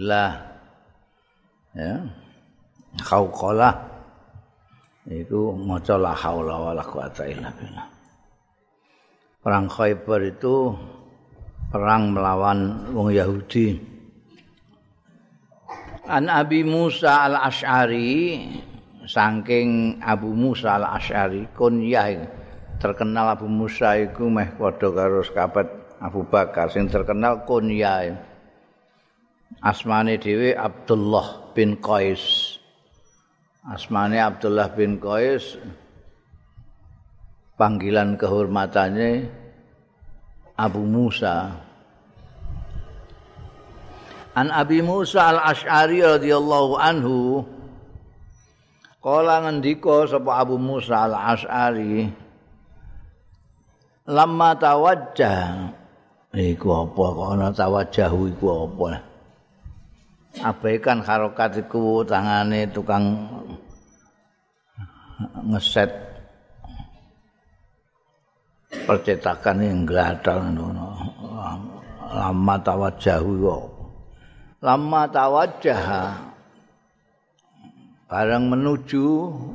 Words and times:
lah. 0.00 0.32
Ya. 1.72 2.04
Khauqalah 3.00 3.88
itu 5.08 5.56
maca 5.56 5.96
la 5.96 6.12
haula 6.12 6.70
wala 6.70 6.84
quwata 6.84 7.24
illa 7.24 7.48
billah. 7.56 7.86
Perang 9.42 9.66
Khaybar 9.66 10.20
itu 10.22 10.70
perang 11.72 12.14
melawan 12.14 12.92
wong 12.94 13.10
Yahudi. 13.10 13.90
An 16.06 16.28
Abi 16.28 16.62
Musa 16.62 17.26
al-Ash'ari 17.26 18.38
saking 19.08 19.98
Abu 20.04 20.30
Musa 20.36 20.76
al-Ash'ari 20.78 21.48
kunyah 21.56 22.22
terkenal 22.78 23.34
Abu 23.34 23.48
Musa 23.50 23.98
iku 23.98 24.28
meh 24.30 24.52
padha 24.54 24.92
karo 24.92 25.24
sahabat 25.24 25.66
Abu 25.98 26.22
Bakar. 26.28 26.70
Sing 26.70 26.86
terkenal 26.86 27.42
kunyah 27.48 28.14
asmane 29.60 30.16
dhewe 30.16 30.56
Abdullah 30.56 31.52
bin 31.52 31.76
Qais. 31.76 32.56
Asmane 33.68 34.16
Abdullah 34.16 34.72
bin 34.72 34.96
Qais 34.96 35.60
panggilan 37.60 38.16
kehormatannya 38.16 39.28
Abu 40.56 40.82
Musa. 40.88 41.52
An 44.32 44.48
Abi 44.48 44.80
Musa 44.80 45.28
al-Ash'ari 45.36 46.00
radhiyallahu 46.00 46.80
anhu 46.80 47.44
Kala 49.04 49.44
ngendika 49.44 50.08
sapa 50.08 50.40
Abu 50.40 50.56
Musa 50.56 51.04
al-Ash'ari 51.04 52.08
Lama 54.08 54.56
tawajjah 54.56 55.68
Iku 56.32 56.64
apa 56.64 57.04
kono 57.12 57.52
tawajjahu 57.52 58.32
iku 58.32 58.46
apa 58.72 59.11
Abaikan 60.40 61.04
harokat 61.04 61.60
iku 61.60 62.00
tangane 62.08 62.64
tukang 62.72 63.28
ngeset. 65.52 65.92
Percetakan 68.72 69.60
yang 69.60 69.84
gladal 69.84 70.48
lama 72.12 72.56
tawajjahu 72.60 73.32
iku 73.44 73.72
lama 74.62 75.10
tawajjah 75.10 75.82
bareng 78.06 78.44
menuju 78.46 79.06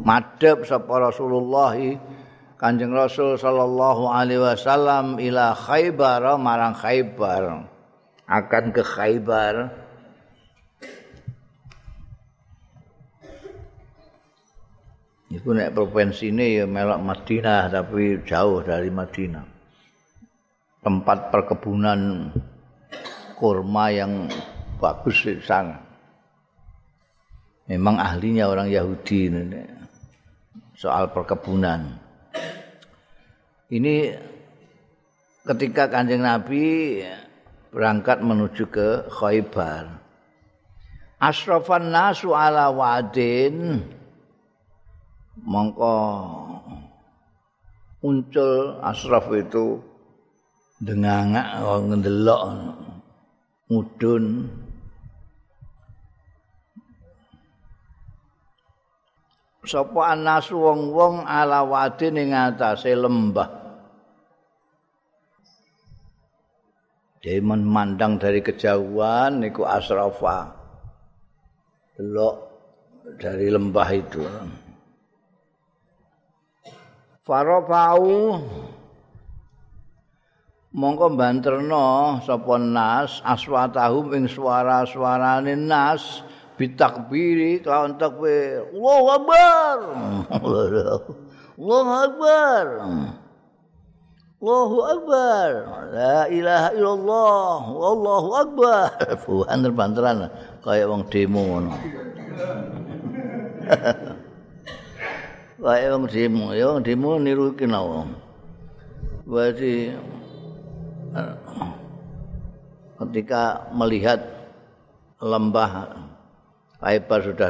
madhep 0.04 0.68
sapa 0.68 1.10
Rasulullah 1.10 1.74
Kanjeng 2.58 2.90
Rasul 2.90 3.38
sallallahu 3.38 4.10
alaihi 4.10 4.42
wasallam 4.42 5.22
ila 5.22 5.54
Khaybar 5.54 6.42
marang 6.42 6.74
Khaybar. 6.74 7.70
Akan 8.26 8.74
ke 8.74 8.82
Khaybar 8.82 9.70
Iku 15.28 15.52
nek 15.52 15.76
provinsi 15.76 16.32
ini 16.32 16.64
ya 16.64 16.66
melok 16.66 17.04
Madinah 17.04 17.68
tapi 17.68 18.24
jauh 18.24 18.64
dari 18.64 18.88
Madinah. 18.88 19.44
Tempat 20.80 21.36
perkebunan 21.36 22.32
kurma 23.36 23.92
yang 23.92 24.32
bagus 24.80 25.28
di 25.28 25.36
sana. 25.44 25.84
Memang 27.68 28.00
ahlinya 28.00 28.48
orang 28.48 28.72
Yahudi 28.72 29.28
ini 29.28 29.60
soal 30.80 31.12
perkebunan. 31.12 32.00
Ini 33.68 34.16
ketika 35.44 35.92
kanjeng 35.92 36.24
Nabi 36.24 37.04
berangkat 37.76 38.24
menuju 38.24 38.64
ke 38.72 39.12
Khaybar. 39.12 40.00
Asrafan 41.20 41.92
nasu 41.92 42.32
ala 42.32 42.72
wadin 42.72 43.84
mongko 45.46 45.98
muncul 48.02 48.78
asraf 48.82 49.28
itu 49.34 49.82
dengangak 50.82 51.62
ngendelok 51.62 52.42
mudun. 53.68 54.48
Sapa 59.68 60.16
anas 60.16 60.48
wong-wong 60.48 61.28
ala 61.28 61.68
wadi 61.68 62.08
ning 62.08 62.32
atase 62.32 62.96
lembah? 62.96 63.68
Dia 67.20 67.44
memandang 67.44 68.16
dari 68.16 68.40
kejauhan 68.40 69.44
niku 69.44 69.68
asrafa. 69.68 70.56
Delok 72.00 72.36
dari 73.20 73.52
lembah 73.52 73.90
itu 73.92 74.24
Farafau 77.28 78.40
mongko 80.72 81.12
banterno 81.20 82.24
sapa 82.24 82.56
nas 82.56 83.20
aswatahum 83.20 84.16
ing 84.16 84.32
suara-suarane 84.32 85.60
nas 85.60 86.24
bitakbiri 86.56 87.60
kelawan 87.60 88.00
takbir. 88.00 88.72
Allahu 88.72 89.08
akbar. 89.12 89.78
Allahu 91.60 91.94
akbar. 92.08 92.66
Allahu 94.38 94.78
akbar. 94.88 95.50
La 95.92 96.18
ilaha 96.32 96.70
illallah. 96.80 97.60
Wallahu 97.76 98.30
akbar. 98.40 98.88
Banter-banteran 99.52 100.32
kaya 100.64 100.88
wong 100.88 101.08
demo 101.12 101.42
ngono 101.44 101.72
wae 105.62 105.86
wong 105.90 106.06
demo. 106.10 106.54
Ya 106.54 106.70
wong 106.70 106.82
demo 106.86 107.18
niru 107.22 107.54
iki 107.54 107.66
nawa 107.66 108.06
berarti 109.28 109.92
eh, 111.12 111.36
ketika 112.96 113.68
melihat 113.76 114.24
lembah 115.20 116.08
Kaibar 116.78 117.26
sudah 117.26 117.50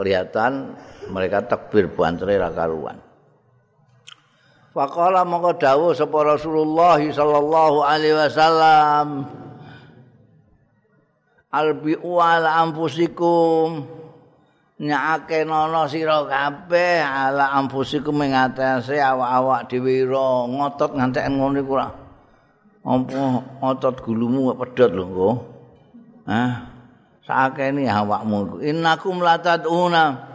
kelihatan 0.00 0.72
mereka 1.12 1.44
takbir 1.44 1.92
bantere 1.92 2.40
ra 2.40 2.48
karuan. 2.48 2.96
Faqala 4.72 5.28
mongko 5.28 5.60
dawuh 5.60 5.92
sapa 5.92 6.24
Rasulullah 6.24 6.96
sallallahu 6.96 7.84
alaihi 7.84 8.16
wasallam. 8.16 9.28
Albi 11.52 12.00
ala 12.00 12.64
anfusikum 12.64 13.84
nyake 14.80 15.44
nono 15.44 15.84
sira 15.90 16.24
kabeh 16.24 17.04
ala 17.04 17.52
ampusikum 17.58 18.16
ing 18.24 18.32
atase 18.32 18.96
awak-awak 18.96 19.68
dhewe 19.68 20.08
ngotot 20.48 20.96
ngantek 20.96 21.28
ngono 21.28 21.60
iku 21.60 21.72
ora. 21.76 21.88
Apa 22.82 23.22
ngotot 23.62 23.96
gulumu 24.02 24.50
kok 24.50 24.58
pedhot 24.64 24.90
lho 24.90 25.04
engko 25.06 25.30
ah 26.26 26.52
sakene 27.22 27.86
awakmu 27.86 28.36
iku. 28.48 28.56
Innakum 28.64 29.22
lataduna 29.22 30.32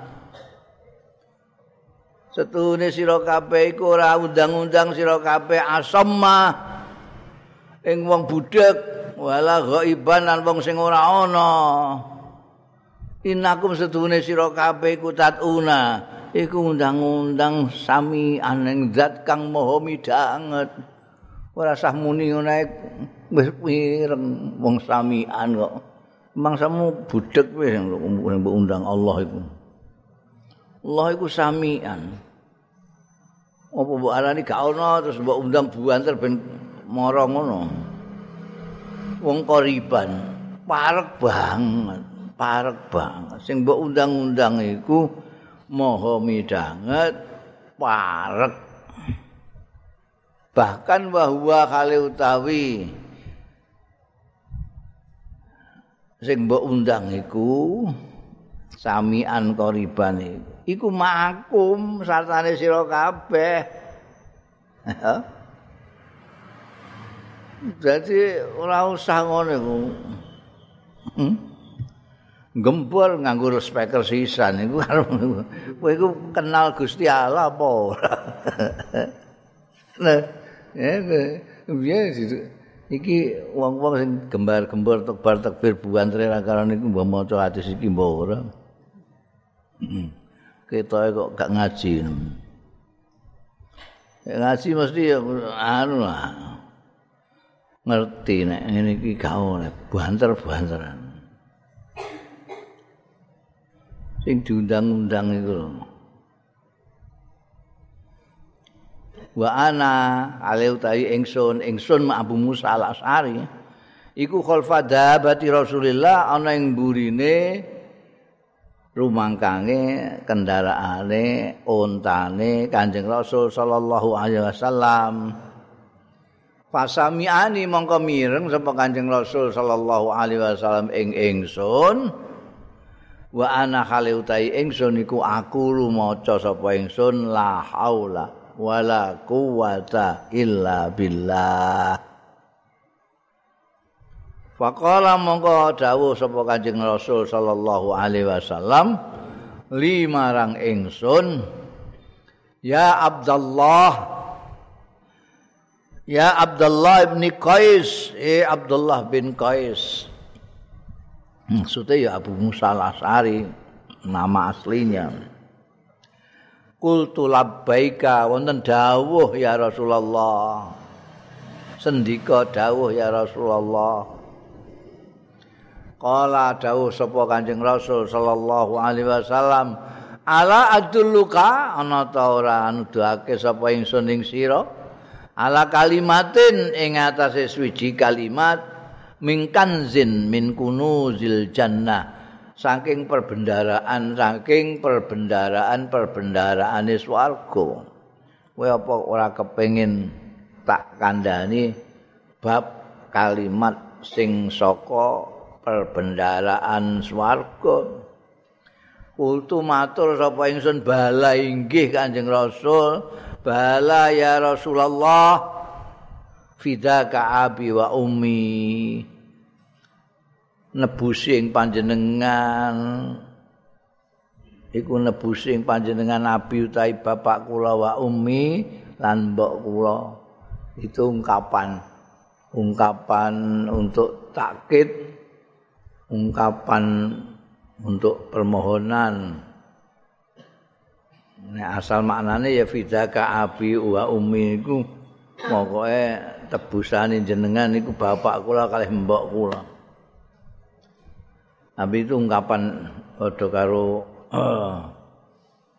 setune 2.31 2.93
sira 2.93 3.17
kabeh 3.19 3.73
iku 3.73 3.97
ora 3.97 4.15
undang-undang 4.15 4.93
sira 4.93 5.17
kabeh 5.19 5.57
asamma 5.57 6.53
ing 7.81 8.05
wong 8.05 8.29
budhek 8.29 8.77
wala 9.17 9.59
ghaiban 9.65 10.29
lan 10.29 10.45
wong 10.45 10.61
sing 10.61 10.77
ora 10.77 11.01
ana 11.01 11.49
Inakum 13.25 13.73
sedune 13.73 14.21
sira 14.21 14.45
kabeh 14.53 15.01
iku 15.01 15.09
tatuna 15.09 16.05
iku 16.37 16.69
undang-undang 16.69 17.65
sami 17.73 18.37
aneng 18.37 18.93
zat 18.93 19.25
kang 19.25 19.49
maha 19.49 19.81
midanget 19.81 20.69
ora 21.57 21.73
sah 21.73 21.97
muni 21.97 22.29
ngene 22.29 22.57
wis 23.33 23.49
pireng 23.57 24.53
wong 24.61 24.77
samian 24.85 25.57
kok. 25.57 25.73
Mangsamu 26.37 26.93
budhek 27.09 27.49
wis 27.57 27.73
mbok 27.81 28.53
undang 28.53 28.85
Allah 28.85 29.25
iku. 29.25 29.39
Allah 30.85 31.07
iku 31.17 31.25
samian. 31.25 32.01
Apa 33.73 33.91
mbok 33.97 34.13
arani? 34.13 34.45
Gak 34.45 34.61
ana 34.61 35.01
terus 35.01 35.17
mbok 35.17 35.41
undang 35.41 35.73
buanter 35.73 36.13
ben 36.13 36.37
mara 36.85 37.25
ngono. 37.25 37.65
Wong 39.25 39.41
koriban. 39.41 40.37
Parek 40.69 41.17
banget 41.17 42.16
parek 42.37 42.77
banget. 42.93 43.41
Sing 43.43 43.65
mbok 43.65 43.89
undang-undang 43.89 44.61
iku 44.61 45.09
maha 45.67 46.21
midanget 46.21 47.17
parek. 47.75 48.53
Bahkan 50.53 51.01
bahwa 51.13 51.59
kali 51.69 51.97
utawi 52.01 52.65
sing 56.21 56.49
mbok 56.49 56.63
undang 56.65 57.09
iku 57.13 57.85
samian 58.77 59.57
koriban 59.57 60.21
iku. 60.21 60.49
Iku 60.67 60.87
makum 60.91 62.03
sartane 62.05 62.53
sira 62.57 62.85
kabeh. 62.85 63.65
Jadi 67.81 68.19
ora 68.53 68.85
usah 68.85 69.19
ngono 69.25 69.51
iku. 69.55 69.77
Hmm? 71.17 71.56
Gembor 72.57 73.21
nganggo 73.21 73.61
speaker 73.61 74.01
sisan 74.01 74.65
iku 74.65 74.81
kowe 75.77 75.89
iku 75.93 76.07
kenal 76.33 76.73
Gusti 76.73 77.05
Allah 77.05 77.53
apa 77.53 77.65
ora? 77.65 78.13
Nah 79.97 80.21
ya 80.77 81.97
iki 82.87 83.17
wong-wong 83.57 83.93
sing 83.97 84.11
gembar-gembor 84.29 85.01
tekbar 85.09 85.41
tekbir 85.41 85.73
buan 85.81 86.13
trirakaran 86.13 86.69
niku 86.69 86.85
mbok 86.93 87.05
maca 87.09 87.49
hadis 87.49 87.65
iki 87.73 87.89
mbok 87.89 88.11
ora? 88.25 88.37
Ketoke 90.69 91.09
kok 91.15 91.29
gak 91.33 91.49
ngaji. 91.49 91.91
Ngaji 94.27 94.67
mesti 94.75 95.01
anu 95.55 95.95
lah. 96.03 96.21
Ngerti 97.87 98.37
nek 98.45 98.61
ngene 98.69 98.91
iki 99.01 99.17
gak 99.17 99.33
oleh 99.33 99.71
banter-banteran 99.89 101.06
sing 104.27 104.43
diundang-undang 104.43 105.39
lho. 105.47 105.71
Wa 109.39 109.71
ana 109.71 109.93
ale 110.43 110.75
utahi 110.75 111.15
ingsun 111.15 111.63
ingsun 111.63 112.11
Abu 112.11 112.35
Musa 112.35 112.75
al-Asy'ari 112.75 113.39
iku 114.19 114.43
khalfa 114.43 114.83
dabati 114.83 115.47
Rasulillah 115.47 116.27
ana 116.35 116.51
ing 116.51 116.75
burine 116.75 117.63
rumangkange 118.97 119.79
kendaraane 120.27 121.61
ontane 121.63 122.67
Kanjeng 122.67 123.07
Rasul 123.07 123.47
sallallahu 123.47 124.17
alaihi 124.17 124.43
wasallam 124.43 125.37
Fasami'ani 126.67 127.63
mongko 127.69 128.01
mireng 128.01 128.51
sapa 128.51 128.73
Kanjeng 128.73 129.07
Rasul 129.07 129.53
sallallahu 129.53 130.11
alaihi 130.11 130.41
wasallam 130.41 130.89
ing 130.91 131.13
ingsun 131.13 132.27
wa 133.33 133.47
ana 133.47 133.83
khali 133.83 134.15
utai 134.15 134.53
ingsun 134.55 135.03
iku 135.03 135.19
aku 135.19 135.75
lumaca 135.75 136.39
sapa 136.39 136.75
ingsun 136.75 137.31
la 137.31 137.59
haula 137.63 138.31
wala 138.57 139.19
quwata 139.27 140.31
illa 140.33 140.89
billah. 140.89 142.07
Faqala 144.57 145.21
mongko 145.21 145.77
dawuh 145.77 146.17
sapa 146.17 146.41
Kanjeng 146.41 146.81
Rasul 146.81 147.29
sallallahu 147.29 147.93
alaihi 147.93 148.25
wasallam 148.25 148.97
limarang 149.69 150.57
ingsun 150.57 151.45
Ya 152.65 152.97
Abdullah 153.05 154.17
Ya 156.09 156.33
Abdullah 156.41 157.05
bin 157.13 157.29
Qais 157.37 158.17
eh 158.17 158.41
Abdullah 158.41 159.05
bin 159.05 159.37
Qais 159.37 160.09
Maksudnya 161.47 161.95
ya 161.95 162.09
Abu 162.19 162.35
Musa 162.35 162.75
al-As'ari 162.75 163.47
nama 164.03 164.51
aslinya. 164.51 165.07
Kultu 166.75 167.31
labbaika 167.31 168.27
wonten 168.27 168.59
dawuh 168.59 169.31
ya 169.31 169.55
Rasulullah. 169.55 170.75
Sendika 171.79 172.43
dawuh 172.51 172.91
ya 172.91 173.07
Rasulullah. 173.15 174.03
Kala 175.97 176.59
dawuh 176.59 176.91
sapa 176.91 177.25
Kanjeng 177.25 177.63
Rasul 177.63 178.05
sallallahu 178.05 178.77
alaihi 178.77 179.07
wasallam, 179.07 179.79
"Ala 180.27 180.75
adulluka 180.75 181.79
ana 181.79 182.11
ta 182.11 182.27
ora 182.27 182.67
nuduhake 182.75 183.39
sapa 183.39 183.71
ingsun 183.71 184.05
ing 184.11 184.21
sira?" 184.21 184.67
Ala 185.33 185.71
kalimatin 185.71 186.75
ing 186.75 186.99
atase 186.99 187.49
swiji 187.49 187.97
kalimat 187.97 188.76
mingkan 189.21 189.89
zin 189.89 190.29
min 190.29 190.53
kunuzil 190.53 191.49
jannah. 191.53 192.13
Saking 192.57 193.05
perbendaraan 193.05 194.17
saking 194.17 194.81
perbendaraan 194.81 195.93
perbendaraan 195.93 196.89
swarga 196.97 197.85
kowe 198.57 198.65
apa 198.65 198.93
ora 198.97 199.29
kepengin 199.29 200.09
tak 200.65 200.97
kandhani 200.97 201.77
bab 202.41 202.65
kalimat 203.13 204.01
sing 204.01 204.49
saka 204.49 205.29
perbendaraan 205.61 207.05
swarga? 207.05 208.09
Kultu 209.13 209.61
matur 209.61 210.17
sapa 210.17 210.49
ingsun 210.49 210.81
bala 210.81 211.37
inggih 211.37 211.93
Kanjeng 211.93 212.25
Rasul 212.25 213.05
bala 213.45 214.09
ya 214.09 214.41
Rasulullah 214.41 215.56
fidaka 216.57 217.47
abi 217.47 217.69
wa 217.71 217.93
ummi. 217.93 219.01
Nebusi 220.77 221.37
ing 221.37 221.49
panjenengan. 221.53 222.75
Iku 224.73 224.99
nebusi 224.99 225.55
ing 225.55 225.63
panjenengan 225.63 226.27
abi 226.27 226.67
utahi 226.67 226.99
bapak 227.01 227.47
kula 227.47 227.73
wa 227.73 227.91
ummi 227.97 228.67
lan 229.01 229.33
mbok 229.33 229.53
kula. 229.63 229.97
Itu 230.77 231.09
ungkapan. 231.09 231.81
Ungkapan 232.53 233.65
untuk 233.69 234.33
takkit. 234.33 234.89
Ungkapan 236.13 237.13
untuk 237.81 238.29
permohonan. 238.29 239.43
Asal 241.57 242.03
maknanya 242.03 242.49
ya 242.51 242.65
fidaka 242.67 243.45
abi 243.45 243.77
wa 243.79 244.09
ummi 244.09 244.61
iku. 244.61 244.83
Pokoke 245.37 246.36
tebusane 246.49 247.23
jenengan 247.23 247.71
niku 247.71 247.91
bapak 247.95 248.43
kula 248.43 248.67
kalih 248.67 248.89
mbok 248.91 249.23
kula. 249.31 249.61
Tapi 251.77 251.95
itu 252.01 252.17
ungkapan 252.17 252.89
padha 253.21 253.45
karo 253.53 254.01
uh, 254.33 254.81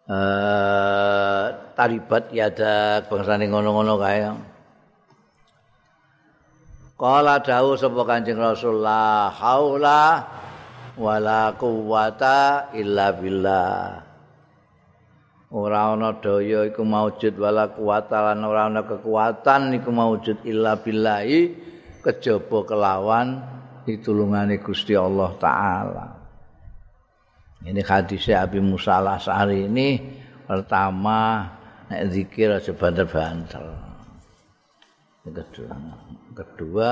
taribat 1.76 2.30
ya 2.32 2.48
ada 2.48 3.02
bangsane 3.04 3.50
ngono-ngono 3.50 3.94
kae. 3.98 4.20
Kala 6.98 7.38
dawuh 7.38 7.78
sapa 7.78 8.02
Kanjeng 8.02 8.42
Rasulullah, 8.42 9.30
haula 9.30 10.26
wala 10.98 11.54
quwata 11.54 12.74
illa 12.74 13.14
billah. 13.14 14.07
Ora 15.48 15.96
ana 15.96 16.12
daya 16.20 16.68
iku 16.68 16.84
maujud 16.84 17.32
wala 17.40 17.72
kuwata 17.72 18.32
lan 18.32 18.44
ora 18.44 18.68
ana 18.68 18.84
kekuatan 18.84 19.80
iku 19.80 19.88
maujud 19.88 20.44
illa 20.44 20.76
billahi 20.76 21.56
kejaba 22.04 22.58
kelawan 22.68 23.40
ditulungane 23.88 24.60
Gusti 24.60 24.92
Allah 24.92 25.32
taala. 25.40 26.06
Ini 27.64 27.80
hadisnya 27.82 28.46
Abi 28.46 28.62
Musa 28.62 29.02
al-As'ari 29.02 29.66
ini 29.66 29.98
pertama 30.46 31.48
nek 31.90 32.02
zikir 32.12 32.54
aja 32.54 32.70
banter-banter. 32.70 33.64
Kedua, 35.28 35.76
kedua 36.32 36.90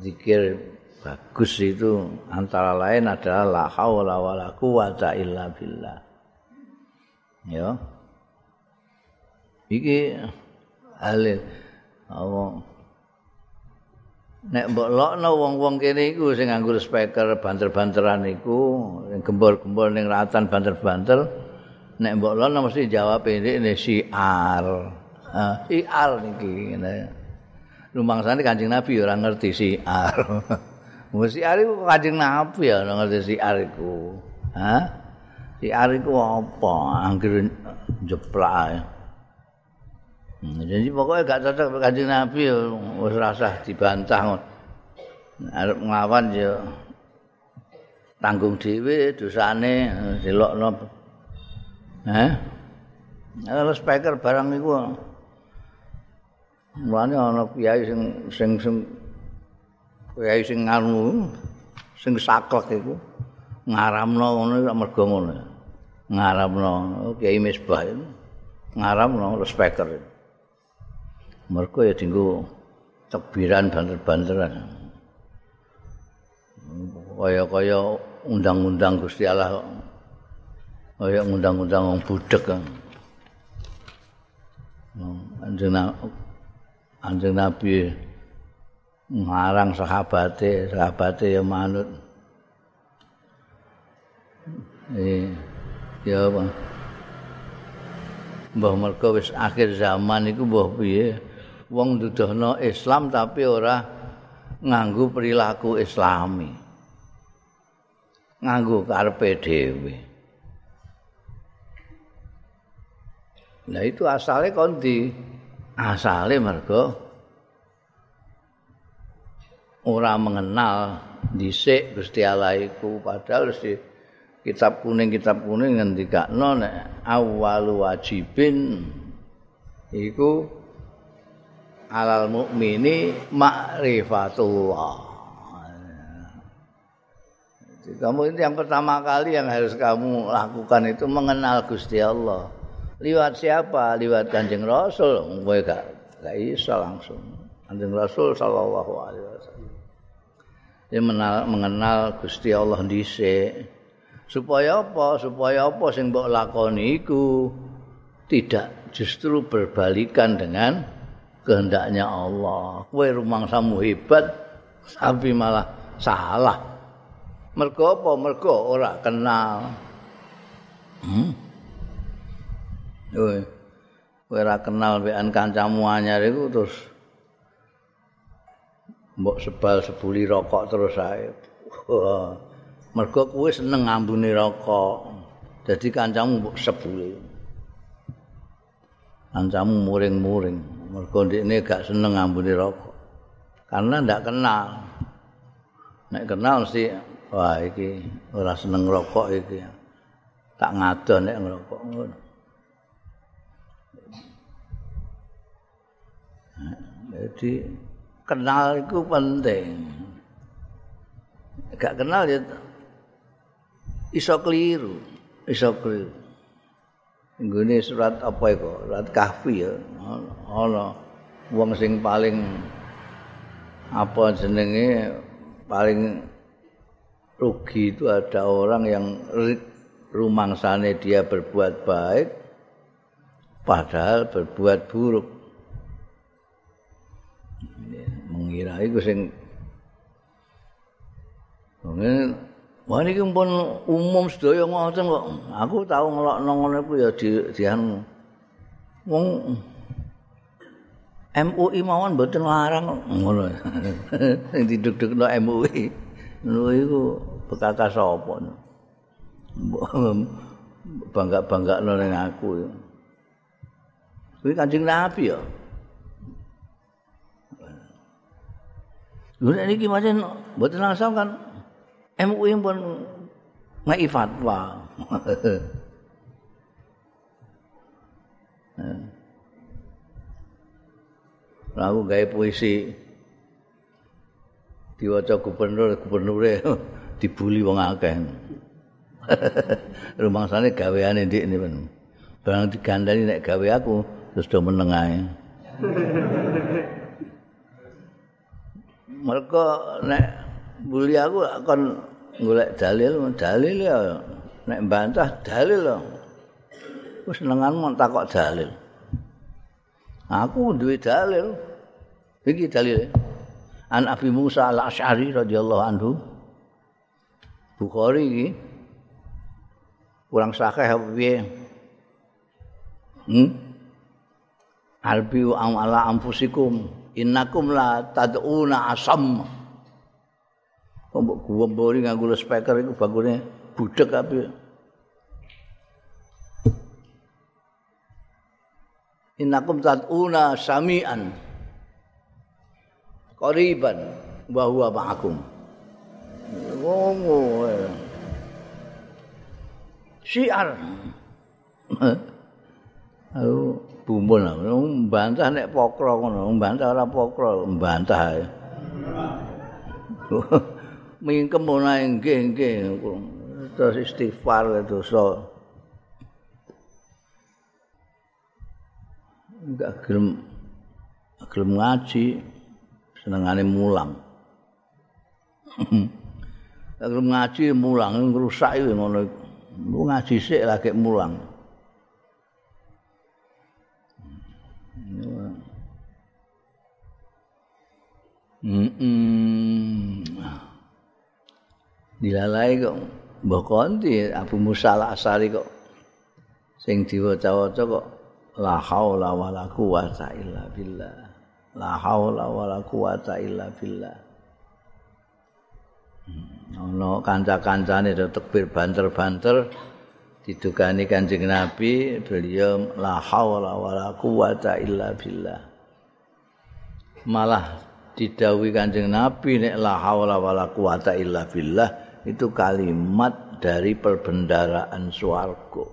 zikir 0.00 0.60
bagus 1.00 1.56
itu 1.62 2.04
antara 2.28 2.76
lain 2.76 3.08
adalah 3.08 3.44
la 3.46 3.64
haula 3.70 4.16
wala 4.20 4.48
quwata 4.58 5.14
illa 5.16 5.48
billah. 5.54 6.05
Ya 7.46 7.78
iki 9.70 10.18
halil 10.98 11.38
apa 12.10 12.42
nek 14.46 14.66
mbok 14.70 14.88
lokno 14.94 15.30
wong-wong 15.34 15.74
kene 15.82 16.14
iku 16.14 16.30
sing 16.38 16.50
nganggo 16.50 16.78
speaker 16.78 17.38
banter-banteran 17.42 18.22
iku 18.30 18.58
sing 19.10 19.20
gembor-gembor 19.26 19.90
ning 19.90 20.06
ratan 20.06 20.46
banter-banter 20.46 21.26
nek 21.98 22.12
mbok 22.18 22.34
lokno 22.34 22.70
mesti 22.70 22.86
jawab 22.86 23.26
ini 23.26 23.58
ini 23.58 23.72
siar 23.74 24.66
ha 25.34 25.66
siar 25.66 26.10
niki 26.22 26.74
ngene 26.74 26.94
lumangsane 27.94 28.46
Kanjeng 28.46 28.70
Nabi 28.70 29.02
ora 29.02 29.18
ngerti 29.18 29.50
siar 29.50 30.14
mesti 31.10 31.40
iku 31.42 31.74
Kanjeng 31.82 32.14
Nabi 32.18 32.70
ya 32.70 32.86
ngerti 32.86 33.18
siar 33.34 33.56
iku 33.66 34.14
ha 34.54 35.05
Si 35.56 35.72
Ari 35.72 36.04
ku 36.04 36.12
apa? 36.16 36.74
Angger 37.08 37.48
jeplak. 38.04 38.84
Hmm, 40.44 40.60
jadi 40.68 40.92
pokoknya 40.92 41.24
gak 41.24 41.42
cocok 41.48 41.66
dengan 41.72 41.80
kanjeng 41.80 42.08
Nabi 42.12 42.42
wis 43.00 43.14
rasah 43.16 43.52
dibantah. 43.64 44.36
Arep 45.52 45.78
nglawan 45.80 46.32
ya 46.32 46.60
tanggung 48.20 48.60
dhewe 48.60 49.16
dosane 49.16 49.92
delokno. 50.20 50.68
Heh. 52.04 52.30
Ana 53.48 53.72
speaker 53.72 54.20
barang 54.20 54.48
iku. 54.60 54.70
Mulane 56.84 57.16
ana 57.16 57.42
kiai 57.56 57.88
sing 57.88 58.00
sing 58.28 58.50
sing 58.60 58.76
kiai 60.12 60.44
sing 60.44 60.68
nganu 60.68 61.32
sing 61.96 62.12
saklek 62.20 62.76
iku. 62.76 62.92
Ngaramno 63.66 64.26
ngono 64.32 64.54
kok 64.62 64.78
mergo 64.78 65.02
ngono. 65.06 65.34
Ngaramno 66.06 66.72
Kiai 67.18 67.42
Misbah 67.42 67.82
ngaramno 68.78 69.42
speaker. 69.42 69.88
Mergo 71.50 71.80
ya 71.82 71.94
dinggo 71.94 72.46
tebiran 73.10 73.70
banter-banteran. 73.70 74.52
Kaya-kaya 77.16 77.78
undang-undang 78.26 78.98
Gusti 78.98 79.24
Allah 79.24 79.62
kaya 80.98 81.22
undang-undang 81.22 81.82
wong 81.94 82.00
budek. 82.02 82.56
Anjing 85.44 85.76
Anjing 87.04 87.36
Nabi 87.38 87.86
ngarang 89.06 89.70
sahabate, 89.76 90.66
sahabate 90.72 91.38
ya 91.38 91.42
manut. 91.44 91.86
Ya 94.94 96.30
apa? 96.30 96.46
Mbah 98.54 98.74
mergo 98.78 99.18
wis 99.18 99.34
akhir 99.34 99.74
zaman 99.74 100.30
iku 100.30 100.46
mbah 100.46 100.68
piye? 100.78 101.18
Wong 101.66 101.98
dudohno 101.98 102.54
Islam 102.62 103.10
tapi 103.10 103.42
ora 103.42 103.82
nganggo 104.62 105.10
perilaku 105.10 105.82
islami. 105.82 106.54
Nganggo 108.38 108.86
karepe 108.86 109.30
dhewe. 109.42 109.94
Nah 113.66 113.82
itu 113.82 114.06
asalnya 114.06 114.54
kondi. 114.54 115.10
Asalnya 115.76 116.38
mergo 116.38 116.94
ora 119.82 120.14
mengenal 120.14 121.02
dhisik 121.34 121.98
Gusti 121.98 122.22
Allah 122.22 122.54
iku 122.56 123.02
padahal 123.02 123.50
di 123.50 123.95
kitab 124.46 124.86
kuning 124.86 125.10
kitab 125.10 125.42
kuning 125.42 125.82
ngendikakno 125.82 126.62
nek 126.62 127.02
awwalu 127.02 127.82
wajibin 127.82 128.86
iku 129.90 130.46
alal 131.90 132.30
mukmini 132.30 133.10
ma'rifatullah 133.34 135.06
kamu 137.86 138.34
itu 138.34 138.38
yang 138.42 138.58
pertama 138.58 138.98
kali 138.98 139.38
yang 139.38 139.46
harus 139.46 139.78
kamu 139.78 140.26
lakukan 140.26 140.90
itu 140.90 141.06
mengenal 141.06 141.62
Gusti 141.70 142.02
Allah. 142.02 142.50
Liwat 142.98 143.38
siapa? 143.38 143.94
Liwat 143.94 144.26
Kanjeng 144.26 144.66
Rasul. 144.66 145.22
Kowe 145.46 145.58
gak 145.62 145.86
gak 146.18 146.34
iso 146.34 146.74
langsung. 146.74 147.22
Kanjeng 147.70 147.94
Rasul 147.94 148.34
sallallahu 148.34 148.92
alaihi 149.06 149.26
wasallam. 149.30 149.70
Dia 150.90 150.98
mengenal, 150.98 151.46
mengenal 151.46 151.98
Gusti 152.18 152.50
Allah 152.50 152.82
dhisik. 152.82 153.75
Supaya 154.26 154.82
apa? 154.82 155.22
Supaya 155.22 155.70
apa 155.70 155.86
sing 155.94 156.10
mbok 156.10 156.26
lakoni 156.26 156.98
iku 156.98 157.50
tidak 158.26 158.90
justru 158.90 159.38
berbalikan 159.46 160.34
dengan 160.34 160.82
kehendaknya 161.46 162.10
Allah. 162.10 162.82
Kowe 162.90 163.06
rumangsamu 163.06 163.78
hebat 163.86 164.26
tapi 164.98 165.30
malah 165.30 165.70
salah. 166.02 166.58
Mergo 167.54 167.84
apa? 167.86 168.10
Mergo 168.18 168.54
ora 168.74 168.98
kenal. 168.98 169.70
Hmm? 171.06 171.30
Kowe 173.14 173.38
ora 174.34 174.58
kenal 174.58 175.06
wean 175.06 175.30
kancamu 175.30 175.86
anyar 175.86 176.18
iku 176.26 176.50
terus 176.50 176.74
mbok 179.16 179.38
sebal 179.38 179.78
sebuli 179.86 180.26
rokok 180.26 180.66
terus 180.66 180.98
ae. 180.98 181.30
Mergo 182.96 183.28
kuwi 183.28 183.52
seneng 183.52 183.84
ngambune 183.84 184.32
rokok. 184.32 185.12
Dadi 185.68 185.92
kancamu 185.92 186.40
mbok 186.40 186.56
sebuli. 186.56 187.12
Kancamu 189.36 189.84
muring-muring. 189.84 190.56
Mergo 190.96 191.28
ndekne 191.28 191.60
gak 191.60 191.84
seneng 191.84 192.16
ngambune 192.16 192.56
rokok. 192.56 192.96
Karena 193.68 194.00
ndak 194.00 194.24
kenal. 194.24 194.80
Nek 196.08 196.24
kenal 196.24 196.64
sih 196.64 196.88
wah 197.28 197.60
iki 197.60 198.00
ora 198.32 198.56
seneng 198.56 198.88
rokok 198.88 199.28
iki. 199.28 199.60
Tak 200.56 200.72
ngadon 200.72 201.20
nek 201.28 201.36
ngerokok 201.36 201.80
ngono. 201.84 202.16
Jadi 207.12 207.52
kenal 208.24 208.80
itu 208.80 208.98
penting. 209.04 209.68
Gak 211.76 212.00
kenal 212.00 212.24
ya 212.24 212.40
iso 214.12 214.34
keliru, 214.42 215.00
iso 215.46 215.74
keliru. 215.80 216.12
Ini 217.36 217.84
surat 217.84 218.22
apa 218.24 218.44
itu? 218.52 218.70
Surat 218.86 219.06
kahfi 219.12 219.64
ya. 219.66 219.72
Ono 220.48 220.96
wong 221.52 221.76
sing 221.78 222.02
paling 222.02 222.42
apa 223.94 224.34
jenenge 224.34 225.14
paling 225.70 226.24
rugi 227.38 227.94
itu 227.94 228.10
ada 228.10 228.48
orang 228.48 228.82
yang 228.88 229.06
rumangsane 230.10 230.96
dia 230.98 231.22
berbuat 231.22 231.84
baik 231.84 232.28
padahal 233.62 234.26
berbuat 234.32 234.80
buruk. 234.90 235.36
mengira 238.36 238.84
iku 238.84 239.00
sing 239.00 239.32
Ngene 241.86 242.34
Wah 242.86 243.02
ini 243.02 243.18
pun 243.18 243.50
umum 243.90 244.30
sedaya 244.30 244.62
ngoten 244.62 245.10
kok. 245.10 245.24
Aku 245.58 245.82
tahu 245.82 246.06
ngelokno 246.06 246.50
ngono 246.54 246.76
iku 246.86 246.92
ya 246.94 247.10
di 247.18 247.42
dian 247.50 247.98
wong 249.10 249.26
MUI 251.34 251.82
mawon 251.82 252.14
mboten 252.14 252.46
larang 252.46 253.02
ngono. 253.10 253.50
Sing 254.54 254.62
diduk-dukno 254.70 255.26
MUI. 255.42 255.90
Lho 256.46 256.70
iku 256.70 257.00
bekakas 257.50 257.98
sapa? 257.98 258.38
Bangga-banggakno 261.14 261.92
ning 261.98 262.14
aku. 262.14 262.70
Kuwi 264.46 264.54
Kanjeng 264.54 264.86
Nabi 264.86 265.34
ya. 265.34 265.38
Lha 269.42 269.66
niki 269.66 269.90
pancen 269.90 270.22
mboten 270.54 270.80
langsung 270.80 271.18
kan 271.18 271.45
MUI 272.16 272.56
pun 272.56 272.78
ngai 273.84 274.08
fatwa. 274.08 274.80
Lalu 281.76 281.98
gawe 282.08 282.24
puisi 282.32 282.88
diwaca 284.96 285.36
gubernur 285.44 285.92
gubernure 286.00 286.64
dibuli 287.20 287.60
wong 287.60 287.76
akeh. 287.76 288.16
Rumangsane 290.22 290.72
gaweane 290.72 291.28
ndik 291.28 291.44
ini 291.44 291.56
men. 291.60 291.74
Barang 292.40 292.72
digandani 292.72 293.28
nek 293.28 293.44
gawe 293.44 293.66
aku 293.76 294.00
terus 294.32 294.48
do 294.48 294.64
meneng 294.64 294.88
ae. 294.88 295.20
mereka 299.26 299.64
nek 300.06 300.45
buli 300.84 301.16
aku 301.16 301.40
akan 301.40 301.80
golek 302.36 302.76
dalil 302.76 303.32
dalil 303.32 303.76
ya 303.80 303.96
nek 304.68 304.80
bantah 304.90 305.28
dalil 305.40 305.80
lho 305.80 305.98
wis 307.26 307.42
senenganmu 307.42 307.98
takok 307.98 308.30
dalil. 308.30 308.70
Aku 310.30 310.74
duwe 310.74 310.98
dalil. 310.98 311.54
Iki 312.46 312.70
dalil 312.70 313.10
an 313.90 314.06
Abi 314.06 314.30
Musa 314.30 314.70
al 314.70 314.86
Ash'ari 314.86 315.34
radhiyallahu 315.34 315.82
anhu. 315.82 316.10
Bukhari 317.82 318.22
iki. 318.22 318.46
Kurang 320.30 320.54
sahih 320.54 320.94
piye? 321.14 321.42
Hmm? 323.26 323.50
Albi 325.06 325.42
ala 325.46 326.10
amfusikum 326.10 326.90
innakum 327.14 327.70
la 327.70 328.02
tad'una 328.10 328.90
asam 328.90 329.46
mbok 331.22 331.48
gumbori 331.48 332.04
nganggo 332.04 332.36
speaker 332.36 332.76
iku 332.80 332.92
bagune 332.96 333.40
budek 333.76 334.08
kabeh. 334.08 334.48
Innakum 339.36 339.84
tad'una 339.84 340.56
samian 340.56 341.28
qariban 343.36 344.00
wa 344.48 344.64
huwa 344.64 344.88
ma'akum. 344.88 345.36
Ngono 346.80 347.68
syiar. 350.24 350.72
Ayo 353.36 353.76
bumbul 354.08 354.40
mbantah 355.04 355.52
nek 355.52 355.68
pokro 355.68 356.16
ngono. 356.16 356.56
Mbantah 356.56 356.96
ora 356.96 357.04
pokro 357.04 357.68
mbantah 357.68 358.40
mingkem 361.26 361.66
ora 361.66 361.98
nggih 362.06 362.38
nggih 362.54 362.74
terus 363.74 364.06
istighfar 364.06 364.86
dosa. 364.86 365.42
Enggak 369.66 370.06
gelem 370.06 370.38
gelem 371.50 371.70
ngaji 371.74 372.24
senengane 373.18 373.66
mulang. 373.66 374.14
Ngaji 377.02 377.74
mulang 377.74 378.30
ngrusak 378.30 378.78
iki 378.78 378.94
ngono. 378.94 379.26
Iku 379.76 380.02
ngaji 380.06 380.34
sik 380.38 380.62
lagi 380.62 380.94
mulang. 380.94 381.34
Mm 388.66 388.88
-mm. 388.98 390.65
Dilalai 392.16 392.80
kok 392.80 392.96
mbok 393.44 393.62
konti 393.68 394.32
Abu 394.32 394.56
Musa 394.56 394.96
al-Asari 394.96 395.52
kok 395.52 395.68
sing 396.80 397.04
diwaca-waca 397.04 397.82
kok 397.84 398.06
la 398.56 398.80
haula 398.80 399.36
wala 399.36 399.68
quwata 399.68 400.32
illa 400.32 400.64
billah. 400.72 401.16
La 401.76 402.00
haula 402.00 402.48
wala 402.48 402.80
quwata 402.80 403.36
illa 403.36 403.68
billah. 403.68 404.16
Ono 406.80 407.20
kanca-kancane 407.20 408.16
do 408.16 408.32
tekbir 408.32 408.72
banter-banter 408.72 409.68
didugani 410.40 411.04
Kanjeng 411.04 411.44
Nabi 411.44 412.16
beliau 412.24 412.96
la 412.96 413.20
haula 413.20 413.76
wala 413.76 414.16
quwata 414.16 414.80
illa 414.80 415.12
billah. 415.12 415.60
Malah 417.28 417.64
didawi 418.16 418.72
Kanjeng 418.72 419.12
Nabi 419.12 419.60
nek 419.60 419.76
la 419.76 420.00
haula 420.00 420.40
wala 420.40 420.72
quwata 420.72 421.12
illa 421.12 421.44
billah 421.44 422.05
itu 422.26 422.50
kalimat 422.50 423.62
dari 423.62 423.94
perbendaraan 423.94 425.14
swarga. 425.14 425.86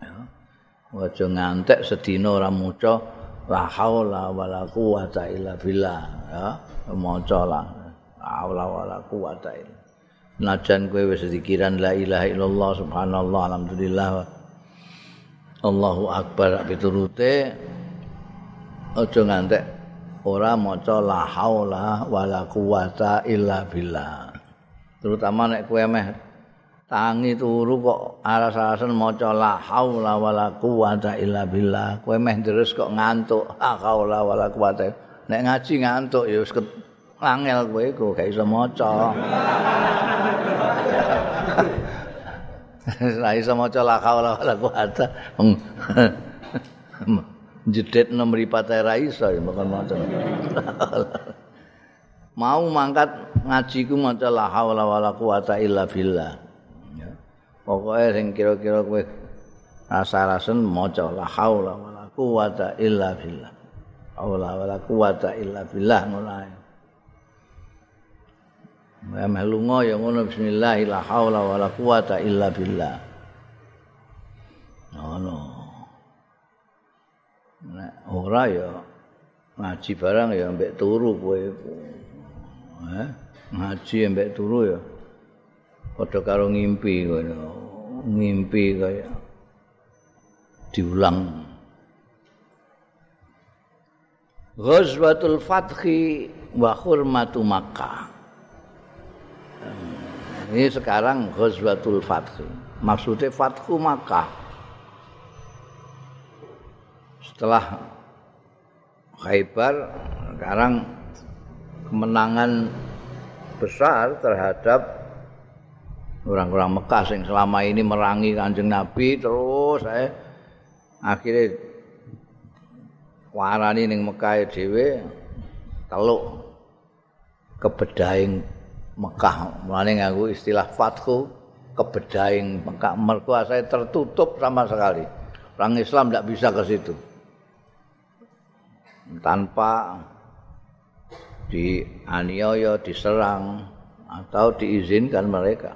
Ya. 0.00 0.14
Waja 0.96 1.26
ngantek 1.28 1.84
sedina 1.84 2.40
ora 2.40 2.48
maca 2.48 2.96
la 3.46 3.68
haula 3.68 4.32
wala 4.32 4.64
quwata 4.66 5.28
illa 5.28 5.54
billah 5.60 6.02
ya 6.32 6.46
maca 6.94 7.40
la 7.44 7.60
haula 8.16 8.64
wala 8.64 8.96
quwata 9.06 9.50
illa 9.54 9.76
Najan 10.36 10.92
kowe 10.92 11.00
wis 11.08 11.24
la 11.24 11.96
ilaha 11.96 12.26
illallah 12.28 12.70
subhanallah 12.76 13.40
alhamdulillah 13.48 14.08
Allahu 15.64 16.04
akbar 16.12 16.60
piturute 16.68 17.56
aja 18.92 19.20
ngantek 19.24 19.64
ora 20.28 20.52
maca 20.56 21.00
la 21.00 21.24
haula 21.24 22.04
wala 22.04 22.44
quwata 22.52 23.24
illa 23.24 23.64
billah. 23.64 24.25
Terutama 25.00 25.48
nek 25.50 25.68
kowe 25.68 25.84
meh 25.84 26.06
tangi 26.86 27.34
turu 27.36 27.82
kok 27.82 28.22
aras-arasen 28.22 28.94
maca 28.94 29.34
la 29.34 29.58
haula 29.60 30.16
wala 30.16 30.56
quwata 30.56 31.20
illa 31.20 31.44
billah. 31.44 32.00
Kowe 32.00 32.16
meh 32.16 32.40
terus 32.40 32.72
kok 32.72 32.88
ngantuk 32.92 33.44
la 33.60 33.76
haula 33.76 34.24
wala 34.24 34.48
quwata. 34.48 34.88
Nek 35.26 35.40
ngaji 35.44 35.74
ngantuk 35.82 36.24
ya 36.30 36.38
wis 36.40 36.52
angel 37.20 37.68
kowe 37.68 37.84
kok 37.92 38.16
gak 38.16 38.28
iso 38.30 38.44
maca. 38.44 38.86
Lah 43.22 43.34
iso 43.34 43.52
maca 43.58 43.82
la 43.82 43.98
haula 43.98 44.38
wala 44.38 44.54
quwata. 44.56 45.04
jedet 47.66 48.14
nom 48.14 48.30
mripate 48.30 48.78
ra 48.78 48.94
iso 48.94 49.26
ya 49.26 49.42
macan. 49.42 49.98
Mau 52.36 52.68
mangkat 52.68 53.08
ngaji 53.48 53.88
ku 53.88 53.96
maca 53.96 54.28
la 54.28 54.46
haula 54.52 54.84
wala 54.84 55.10
quwata 55.16 55.56
illa 55.56 55.88
billah. 55.88 56.36
Ya. 57.00 57.08
Pokoke 57.64 58.12
sing 58.12 58.36
kira-kira 58.36 58.84
kowe 58.84 59.00
rasa-rasen 59.88 60.60
maca 60.60 61.08
la 61.08 61.24
haula 61.24 61.72
wala 61.72 62.04
quwata 62.12 62.76
illa 62.76 63.16
billah. 63.16 63.52
Haula 64.20 64.48
wala 64.52 64.76
quwata 64.84 65.32
illa 65.32 65.64
billah 65.64 66.00
ae. 66.44 66.52
Ya 69.16 69.26
melunga 69.30 69.78
ya 69.88 69.96
ngono 69.96 70.28
bismillah 70.28 70.76
la 70.84 71.00
haula 71.00 71.40
wala 71.40 71.72
quwata 71.72 72.20
illa 72.20 72.52
billah. 72.52 72.94
Ngono. 74.92 75.20
No. 75.24 75.56
nek 77.64 77.92
ora 78.12 78.44
ya 78.46 78.68
ngaji 79.56 79.92
barang 79.96 80.30
ya 80.36 80.46
mbek 80.52 80.76
turu 80.78 81.16
kowe 81.16 81.40
eh 82.84 83.08
ngaji 83.54 83.98
mbek 84.12 84.28
turu 84.36 84.76
ya 84.76 84.78
padha 85.96 86.20
karo 86.20 86.52
ngimpi 86.52 87.08
ngono 87.08 87.50
ngimpi 88.04 88.64
kaya 88.76 89.08
diulang 90.74 91.44
Ghazwatul 94.56 95.36
Fathi 95.36 96.32
wa 96.56 96.72
hurmatu 96.72 97.44
Makkah. 97.44 98.08
Ini 100.48 100.72
sekarang 100.72 101.28
Ghazwatul 101.36 102.00
Fathi. 102.00 102.48
Maksudnya 102.80 103.28
Fathu 103.28 103.76
Makkah. 103.76 104.46
setelah 107.36 107.76
Khaybar 109.20 109.74
sekarang 110.32 110.88
kemenangan 111.88 112.70
besar 113.56 114.18
terhadap 114.20 114.80
orang-orang 116.26 116.82
Mekah 116.82 117.04
yang 117.14 117.22
selama 117.24 117.58
ini 117.62 117.82
merangi 117.86 118.30
kanjeng 118.34 118.68
Nabi 118.68 119.16
terus 119.16 119.80
saya 119.86 120.10
akhirnya 121.00 121.54
warani 123.30 123.86
ning 123.86 124.02
Mekah 124.02 124.48
dhewe 124.50 125.00
teluk 125.86 126.46
kebedaing 127.60 128.42
Mekah. 128.96 129.68
Mulane 129.68 130.00
nganggo 130.00 130.32
istilah 130.32 130.72
fathu 130.72 131.28
kebedaing 131.76 132.64
Mekah. 132.64 132.96
Mergo 132.96 133.36
saya 133.44 133.60
tertutup 133.64 134.40
sama 134.40 134.64
sekali. 134.64 135.04
Orang 135.56 135.76
Islam 135.76 136.08
tidak 136.08 136.26
bisa 136.28 136.48
ke 136.52 136.62
situ. 136.64 136.94
Tanpa 139.20 140.00
dianiaya, 141.50 142.78
diserang 142.82 143.66
atau 144.06 144.54
diizinkan 144.54 145.26
mereka. 145.30 145.74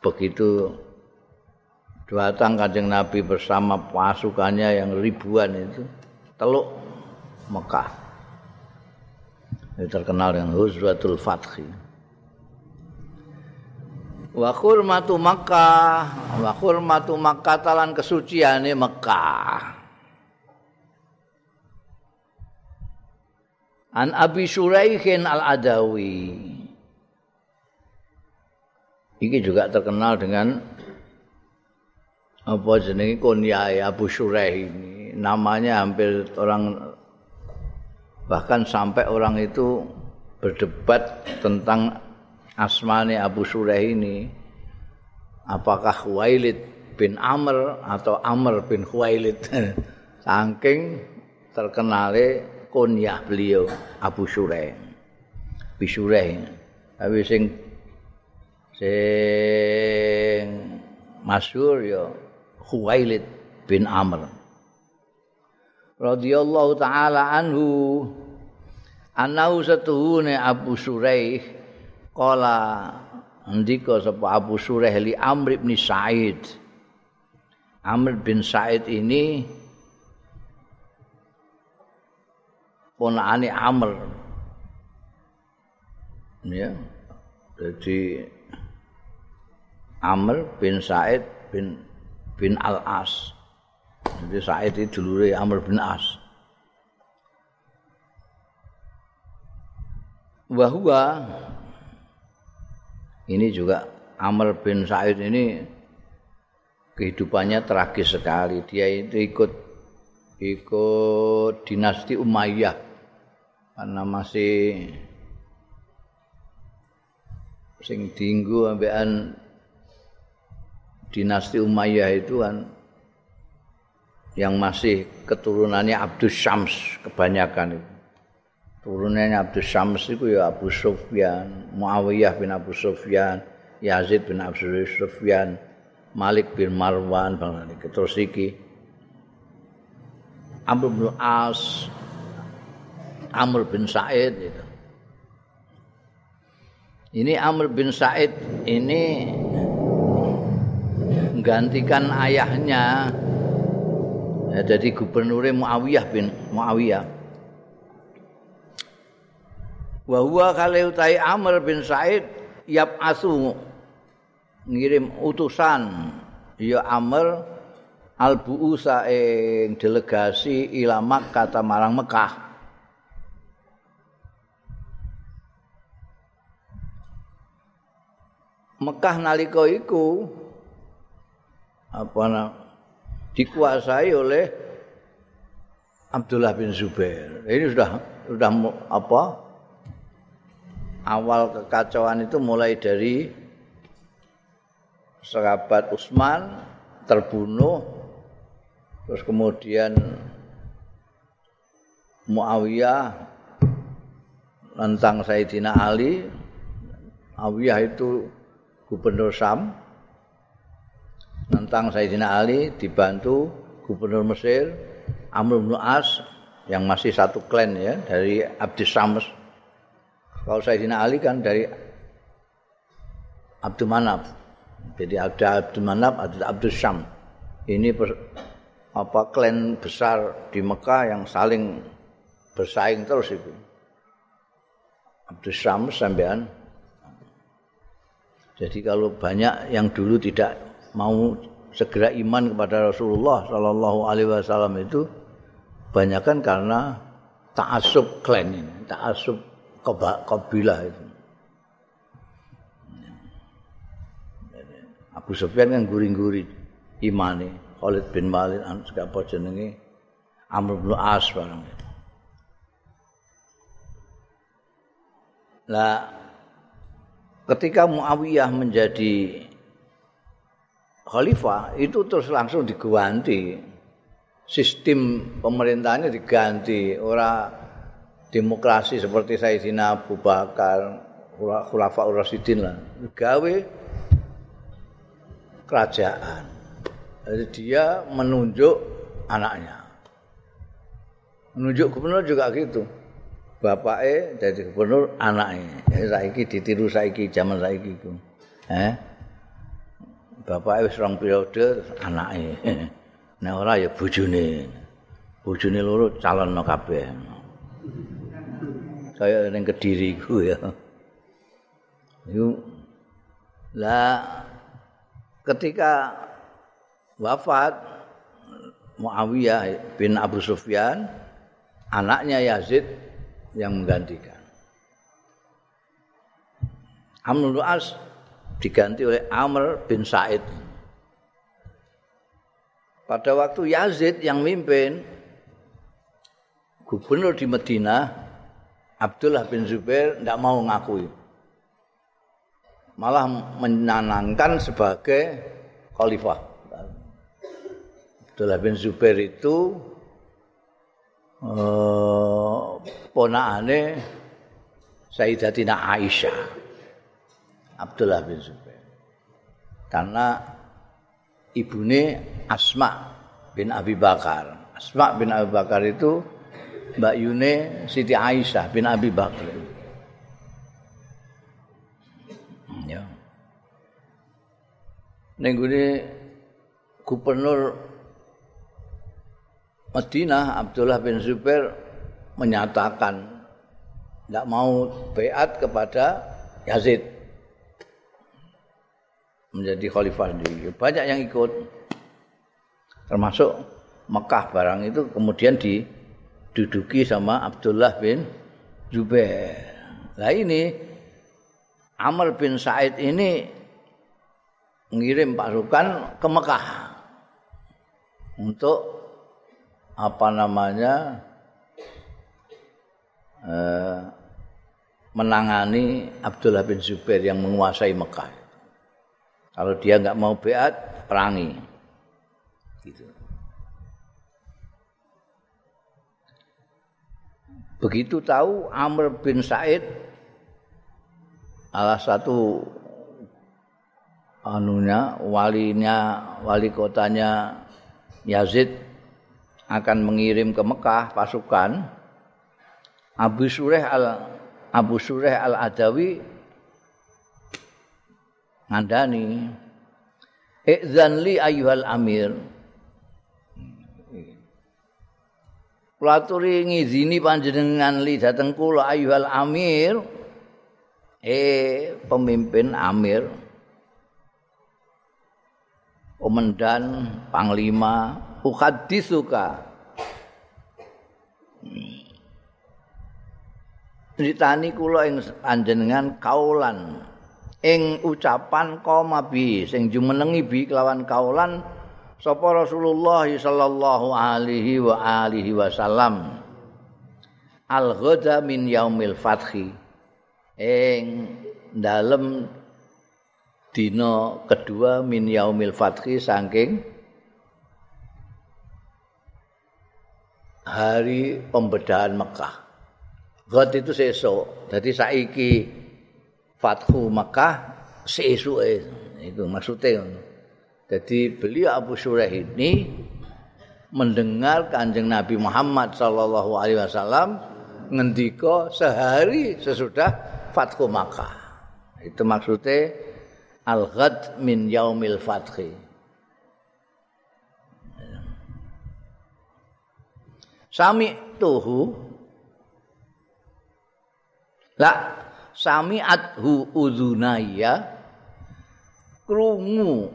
Begitu 0.00 0.72
datang 2.10 2.58
kanjeng 2.58 2.90
Nabi 2.90 3.22
bersama 3.22 3.78
pasukannya 3.78 4.82
yang 4.82 4.90
ribuan 4.98 5.54
itu 5.54 5.86
teluk 6.34 6.66
Mekah. 7.52 7.90
Ini 9.78 9.86
terkenal 9.88 10.34
dengan 10.34 10.52
Huzwatul 10.56 11.16
Fathi. 11.16 11.64
Wa 14.30 14.54
khurmatu 14.54 15.18
Makkah, 15.18 16.06
wa 16.38 16.52
khurmatu 16.54 17.18
Makkah 17.18 17.58
talan 17.58 17.90
kesuciane 17.96 18.70
Mekah. 18.76 19.79
An 23.90 24.14
Abi 24.14 24.46
Suraihin 24.46 25.26
Al-Adawi. 25.26 26.30
Ini 29.18 29.38
juga 29.42 29.66
terkenal 29.66 30.14
dengan 30.14 30.62
apa 32.46 32.72
jenenge 32.78 33.18
kunyai 33.18 33.82
Abu 33.82 34.06
Suraih 34.06 34.70
ini. 34.70 35.10
Namanya 35.18 35.82
hampir 35.82 36.22
orang 36.38 36.94
bahkan 38.30 38.62
sampai 38.62 39.10
orang 39.10 39.42
itu 39.42 39.82
berdebat 40.38 41.26
tentang 41.42 41.98
asmane 42.54 43.18
Abu 43.18 43.42
Suraih 43.42 43.90
ini. 43.90 44.30
Apakah 45.50 45.90
Khuwailid 45.90 46.62
bin 46.94 47.18
Amr 47.18 47.82
atau 47.82 48.22
Amr 48.22 48.62
bin 48.70 48.86
Khuwailid? 48.86 49.50
Saking 50.24 51.02
terkenale 51.50 52.59
kunyah 52.70 53.20
beliau 53.26 53.66
Abu 53.98 54.24
Sureh. 54.24 54.72
Abu 55.76 55.86
Sureh. 55.86 56.38
Tapi 56.96 57.20
sing 57.26 57.42
sing 58.78 60.46
masyhur 61.26 61.78
ya 61.82 62.04
Khuwailid 62.62 63.26
bin 63.66 63.84
Amr. 63.84 64.30
Radhiyallahu 66.00 66.80
taala 66.80 67.36
anhu 67.36 68.08
anau 69.12 69.60
satuhune 69.60 70.32
Abu 70.32 70.72
Suraih 70.72 71.44
kala 72.16 72.88
ndika 73.44 74.00
sapa 74.00 74.40
Abu 74.40 74.56
Suraih 74.56 74.96
li 74.96 75.12
Amr 75.12 75.60
bin 75.60 75.76
Sa'id. 75.76 76.40
Amr 77.84 78.16
bin 78.16 78.40
Sa'id 78.40 78.88
ini 78.88 79.44
ponakane 83.00 83.48
Amr. 83.48 83.96
Ya. 86.44 86.76
Jadi 87.56 88.28
Amr 90.04 90.44
bin 90.60 90.84
Said 90.84 91.24
bin 91.48 91.80
bin 92.36 92.60
Al-As. 92.60 93.32
Jadi 94.04 94.40
Said 94.44 94.76
itu 94.76 95.00
dulure 95.00 95.32
Amr 95.32 95.64
bin 95.64 95.80
As. 95.80 96.20
Wahua 100.52 101.24
ini 103.32 103.48
juga 103.48 103.88
Amr 104.20 104.60
bin 104.60 104.84
Said 104.84 105.16
ini 105.24 105.64
kehidupannya 107.00 107.64
tragis 107.64 108.12
sekali. 108.12 108.60
Dia 108.68 108.88
itu 108.88 109.16
ikut 109.20 109.52
ikut 110.40 111.68
dinasti 111.68 112.16
Umayyah 112.16 112.89
karena 113.80 114.04
masih 114.04 114.92
sing 117.80 118.12
dinggu 118.12 118.68
ambekan 118.68 119.32
dinasti 121.08 121.56
Umayyah 121.64 122.12
itu 122.12 122.44
kan 122.44 122.68
yang 124.36 124.60
masih 124.60 125.08
keturunannya 125.24 125.96
Abdus 125.96 126.36
Syams 126.36 127.00
kebanyakan 127.08 127.80
itu. 127.80 127.88
turunannya 128.84 129.48
Abdus 129.48 129.64
Syams 129.64 130.04
itu 130.12 130.36
ya 130.36 130.52
Abu 130.52 130.68
Sufyan, 130.68 131.72
Muawiyah 131.72 132.36
bin 132.36 132.52
Abu 132.52 132.76
Sufyan, 132.76 133.40
Yazid 133.80 134.28
bin 134.28 134.44
Abu 134.44 134.60
Sufyan, 134.84 135.56
Malik 136.12 136.52
bin 136.52 136.76
Marwan, 136.76 137.40
terus 137.80 138.12
iki 138.20 138.52
Amr 140.68 140.92
bin 140.92 141.12
As, 141.16 141.88
Amr 143.32 143.66
bin 143.66 143.86
Said 143.86 144.34
itu. 144.38 144.64
Ini 147.10 147.34
Amr 147.38 147.66
bin 147.70 147.90
Said 147.90 148.30
ini 148.66 149.34
menggantikan 151.34 152.12
ayahnya 152.12 153.10
ya, 154.54 154.60
jadi 154.62 154.94
gubernur 154.94 155.42
Muawiyah 155.42 156.06
bin 156.10 156.30
Muawiyah. 156.54 157.20
wa 160.10 160.18
huwa 160.26 160.50
kale 160.50 160.90
utai 160.90 161.14
Amr 161.22 161.62
bin 161.62 161.86
Said 161.86 162.26
yap 162.66 162.98
asu 162.98 163.54
ngirim 164.66 165.14
utusan 165.22 166.10
ya 166.58 166.82
Amr 166.82 167.46
al 168.18 168.42
buusa 168.42 169.06
ing 169.06 169.78
delegasi 169.78 170.82
ila 170.82 170.98
Makkah 170.98 171.62
marang 171.62 171.94
Mekah 171.94 172.49
Mekah 178.80 179.16
nalika 179.20 179.68
iku 179.68 180.24
apa 181.92 182.22
na, 182.30 182.42
dikuasai 183.36 184.10
oleh 184.16 184.48
Abdullah 186.10 186.56
bin 186.56 186.72
Zubair. 186.72 187.44
Ini 187.44 187.76
sudah 187.76 187.88
sudah 188.26 188.50
apa? 188.88 189.50
awal 191.04 191.52
kekacauan 191.52 192.28
itu 192.28 192.36
mulai 192.36 192.76
dari 192.76 193.32
sahabat 195.24 195.92
Utsman 195.92 196.60
terbunuh 197.08 197.84
terus 199.04 199.22
kemudian 199.24 199.96
Muawiyah 202.30 203.10
tentang 204.76 205.26
Sayyidina 205.26 205.74
Ali 205.74 206.30
Muawiyah 207.34 207.78
itu 207.90 208.30
gubernur 208.90 209.30
Sam 209.30 209.70
tentang 211.48 211.94
Sayyidina 211.94 212.42
Ali 212.42 212.74
dibantu 212.74 213.46
gubernur 213.86 214.26
Mesir 214.26 214.74
Amr 215.30 215.62
bin 215.62 215.78
As 215.78 216.18
yang 216.66 216.84
masih 216.90 217.14
satu 217.14 217.40
klan 217.46 217.78
ya 217.78 217.94
dari 218.02 218.42
Abdi 218.42 218.82
Sams 218.82 219.24
Kalau 220.40 220.60
Sayyidina 220.64 221.04
Ali 221.04 221.20
kan 221.20 221.44
dari 221.44 221.68
Abdul 223.60 223.92
Manaf. 223.92 224.24
Jadi 224.96 225.16
ada 225.20 225.60
Abdul 225.60 225.84
Manaf, 225.84 226.16
ada 226.16 226.48
Abdul 226.48 226.72
Syam. 226.72 227.04
Ini 227.68 227.92
apa 228.96 229.20
klan 229.30 229.76
besar 229.76 230.48
di 230.48 230.64
Mekah 230.64 231.12
yang 231.12 231.22
saling 231.28 231.84
bersaing 232.56 233.04
terus 233.04 233.36
itu. 233.36 233.52
Abdul 235.28 235.54
Syam 235.54 235.92
sampean. 235.92 236.48
Jadi 238.60 238.84
kalau 238.84 239.08
banyak 239.16 239.72
yang 239.72 239.88
dulu 239.88 240.20
tidak 240.20 240.52
mau 240.92 241.32
segera 241.72 242.12
iman 242.12 242.52
kepada 242.52 242.92
Rasulullah 242.92 243.48
Shallallahu 243.48 244.00
Alaihi 244.04 244.28
Wasallam 244.28 244.76
itu, 244.84 245.08
banyakkan 245.96 246.44
karena 246.44 246.92
taasub 247.56 248.20
klan 248.20 248.52
ini, 248.52 248.84
taasub 248.84 249.40
kabilah 250.28 250.84
itu. 250.84 251.04
Abu 255.16 255.32
Sufyan 255.32 255.72
kan 255.72 255.88
guring-guring 255.88 256.48
imane 257.00 257.48
Khalid 257.80 258.12
bin 258.12 258.28
Walid 258.28 258.60
an 258.60 258.84
apa 258.84 259.20
jenenge 259.24 259.72
Amr 260.52 260.76
bin 260.84 260.92
As 260.92 261.32
barang. 261.32 261.64
Lah 265.70 266.19
ketika 267.50 267.82
Muawiyah 267.90 268.50
menjadi 268.54 269.42
khalifah 271.02 271.74
itu 271.74 272.06
terus 272.06 272.30
langsung 272.30 272.62
diganti 272.62 273.58
sistem 274.46 275.26
pemerintahnya 275.42 276.06
diganti 276.10 276.94
ora 276.94 277.50
demokrasi 278.30 279.02
seperti 279.02 279.34
Sayyidina 279.34 279.98
Abu 279.98 280.14
Bakar, 280.14 281.02
Khulafa 281.38 282.06
Rasidin 282.14 282.62
lah, 282.62 282.78
gawe 283.18 283.54
kerajaan. 285.66 286.46
Jadi 287.26 287.44
dia 287.50 288.06
menunjuk 288.06 288.78
anaknya. 289.26 289.82
Menunjuk 291.58 291.90
gubernur 291.98 292.22
juga 292.22 292.54
gitu. 292.54 292.86
Bapaknya 293.60 294.40
jadi 294.40 294.72
gubernur 294.72 295.12
anaknya. 295.20 295.84
Ya, 295.92 296.16
saiki 296.16 296.48
ditiru 296.48 296.88
saiki 296.88 297.28
zaman 297.28 297.60
saiki 297.60 297.92
itu. 297.92 298.10
Eh? 298.72 298.96
Bapaknya 300.48 300.88
wis 300.88 300.96
rong 300.96 301.20
periode 301.20 301.84
anaknya. 302.00 302.56
Nah 303.40 303.56
ora 303.56 303.80
ya 303.80 303.88
bojone. 303.88 304.68
Bojone 305.40 305.80
loro 305.80 306.12
calon 306.20 306.52
no 306.52 306.60
kabeh. 306.60 307.08
kaya 309.16 309.52
ning 309.52 309.64
kediri 309.64 310.16
ku 310.16 310.44
ya. 310.44 310.56
Iku 312.28 312.56
lah 313.76 314.44
ketika 315.44 316.12
wafat 317.20 317.76
Muawiyah 319.00 319.96
bin 319.96 320.20
Abu 320.20 320.44
Sufyan 320.44 321.08
anaknya 321.88 322.40
Yazid 322.44 322.84
yang 323.54 323.82
menggantikan. 323.82 324.38
Amr 327.26 327.52
bin 327.52 327.62
As 327.62 327.94
diganti 328.60 329.02
oleh 329.04 329.26
Amr 329.28 329.84
bin 329.88 330.02
Said. 330.06 330.42
Pada 333.04 333.34
waktu 333.34 333.74
Yazid 333.74 334.22
yang 334.22 334.40
mimpin 334.46 335.02
gubernur 336.86 337.34
di 337.34 337.46
Madinah 337.46 338.30
Abdullah 339.00 339.48
bin 339.48 339.64
Zubair 339.64 340.20
tidak 340.20 340.38
mau 340.38 340.60
ngakui. 340.60 341.08
Malah 343.00 343.56
menanangkan 343.56 344.60
sebagai 344.60 345.40
khalifah. 345.96 346.38
Abdullah 348.30 348.60
bin 348.60 348.76
Zubair 348.76 349.16
itu 349.16 349.74
uh, 351.44 352.76
ponakane 353.12 353.96
Sayyidatina 355.10 355.74
Aisyah. 355.96 356.38
Abdullah 357.80 358.20
bin 358.28 358.38
Zubair. 358.38 358.84
Karena 359.88 360.38
ibune 361.56 362.20
Asma 362.46 363.10
bin 363.56 363.72
Abi 363.72 363.96
Bakar. 363.96 364.76
Asma 364.76 365.16
bin 365.16 365.32
Abi 365.32 365.48
Bakar 365.50 365.82
itu 365.82 366.20
Mbak 367.00 367.14
Yune 367.16 367.52
Siti 367.88 368.12
Aisyah 368.14 368.68
bin 368.70 368.84
Abi 368.86 369.10
Bakr. 369.10 369.48
Ya. 372.86 373.02
Gubernur 377.02 377.89
Madinah 379.90 380.62
Abdullah 380.62 381.02
bin 381.02 381.18
Zubair 381.18 381.74
menyatakan 382.38 383.26
tidak 384.30 384.46
mau 384.46 384.86
beat 385.10 385.58
kepada 385.58 386.22
Yazid. 386.62 387.02
Menjadi 389.50 389.90
khalifah 389.90 390.30
di 390.38 390.70
banyak 390.70 391.04
yang 391.10 391.20
ikut. 391.26 391.50
Termasuk 393.10 393.50
Mekah 394.06 394.54
barang 394.54 394.86
itu 394.86 395.10
kemudian 395.10 395.58
di 395.58 395.82
duduki 396.54 397.02
sama 397.02 397.42
Abdullah 397.42 397.98
bin 397.98 398.22
Zubair. 398.94 399.58
Nah 400.14 400.30
ini 400.30 400.70
Amr 401.98 402.38
bin 402.38 402.54
Said 402.62 403.02
ini 403.02 403.42
ngirim 404.94 405.34
pasukan 405.34 406.18
ke 406.22 406.28
Mekah 406.30 406.64
untuk 408.38 408.99
apa 410.00 410.26
namanya 410.32 411.20
eh, 413.44 414.00
menangani 415.12 416.08
Abdullah 416.24 416.64
bin 416.64 416.80
Zubair 416.80 417.20
yang 417.20 417.36
menguasai 417.44 417.92
Mekah. 417.92 418.32
Kalau 419.52 419.76
dia 419.76 420.00
nggak 420.00 420.16
mau 420.16 420.32
beat, 420.32 420.72
perangi. 421.04 421.52
Gitu. 422.80 423.04
Begitu 427.80 428.24
tahu 428.24 428.72
Amr 428.72 429.12
bin 429.20 429.44
Said 429.44 429.84
salah 431.70 432.00
satu 432.00 432.64
anunya 434.44 435.16
walinya 435.20 435.96
wali 436.42 436.72
kotanya 436.72 437.60
Yazid 438.24 438.89
akan 439.70 439.98
mengirim 440.02 440.50
ke 440.50 440.62
Mekah 440.66 441.14
pasukan. 441.14 441.86
Abu 443.14 443.46
Sureh 443.46 443.86
al 443.86 444.26
Abu 444.74 444.98
Sureh 444.98 445.30
al 445.30 445.54
Adawi 445.54 446.18
ngandani 448.66 449.50
Idzan 450.66 451.22
li 451.24 451.38
ayyuhal 451.38 451.86
amir. 451.86 452.34
Kula 455.96 456.24
aturi 456.24 456.64
ngizini 456.64 457.20
panjenengan 457.20 458.00
li 458.04 458.20
dhateng 458.20 458.52
kula 458.56 458.90
ayyuhal 458.90 459.28
amir. 459.28 460.00
Eh 461.20 461.96
pemimpin 462.08 462.72
amir. 462.76 463.28
Komandan 466.20 467.08
panglima 467.32 468.29
ukhadisuka 468.44 469.70
Ceritani 474.20 474.76
kula 474.76 475.08
ing 475.08 475.24
panjenengan 475.40 476.20
kaulan. 476.20 477.00
Ing 477.64 478.04
ucapan 478.04 478.84
komabi 478.84 479.64
sing 479.64 479.88
jumenengi 479.88 480.44
bi 480.44 480.68
kelawan 480.68 481.08
kaulan 481.08 481.64
sapa 482.20 482.52
Rasulullah 482.52 483.24
sallallahu 483.24 484.12
alaihi 484.12 484.76
wa 484.76 485.24
alihi 485.24 485.56
wasallam. 485.56 486.36
Al 487.72 487.96
ghada 487.96 488.44
min 488.44 488.68
yaumil 488.68 489.16
fathi. 489.16 489.72
Ing 490.60 491.04
dalem 491.72 492.44
dina 493.72 494.36
kedua 494.44 495.00
min 495.00 495.24
yaumil 495.32 495.72
fathi 495.72 496.20
saking 496.20 496.84
hari 500.70 501.42
pembedahan 501.50 502.14
Mekah 502.14 502.70
Ghad 503.50 503.74
itu 503.74 503.90
sesuk. 503.90 504.70
Dadi 504.70 504.94
saiki 504.94 505.66
Fathu 506.54 507.10
Mekah 507.10 507.54
sesuke. 508.06 508.86
Itu 509.18 509.50
maksudnya. 509.50 510.06
Jadi 510.86 511.34
beliau 511.34 511.82
Abu 511.82 511.98
Surah 511.98 512.30
ini 512.30 512.86
mendengar 513.90 514.70
kanjeng 514.70 515.10
Nabi 515.10 515.34
Muhammad 515.34 515.98
Sallallahu 515.98 516.62
Alaihi 516.62 516.78
Wasallam 516.78 517.42
ngendiko 517.90 518.70
sehari 518.70 519.58
sesudah 519.58 520.14
Fathu 520.54 520.86
Makkah. 520.86 521.34
Itu 522.06 522.22
maksudnya 522.22 522.94
al-ghad 523.66 524.38
min 524.38 524.70
yaumil 524.70 525.18
fathi. 525.18 525.89
Sami 530.70 531.10
tuhu. 531.42 531.90
La 534.80 535.18
sami 535.52 536.00
adhu 536.00 536.72
udunaya 536.72 537.84
krungu 539.28 540.08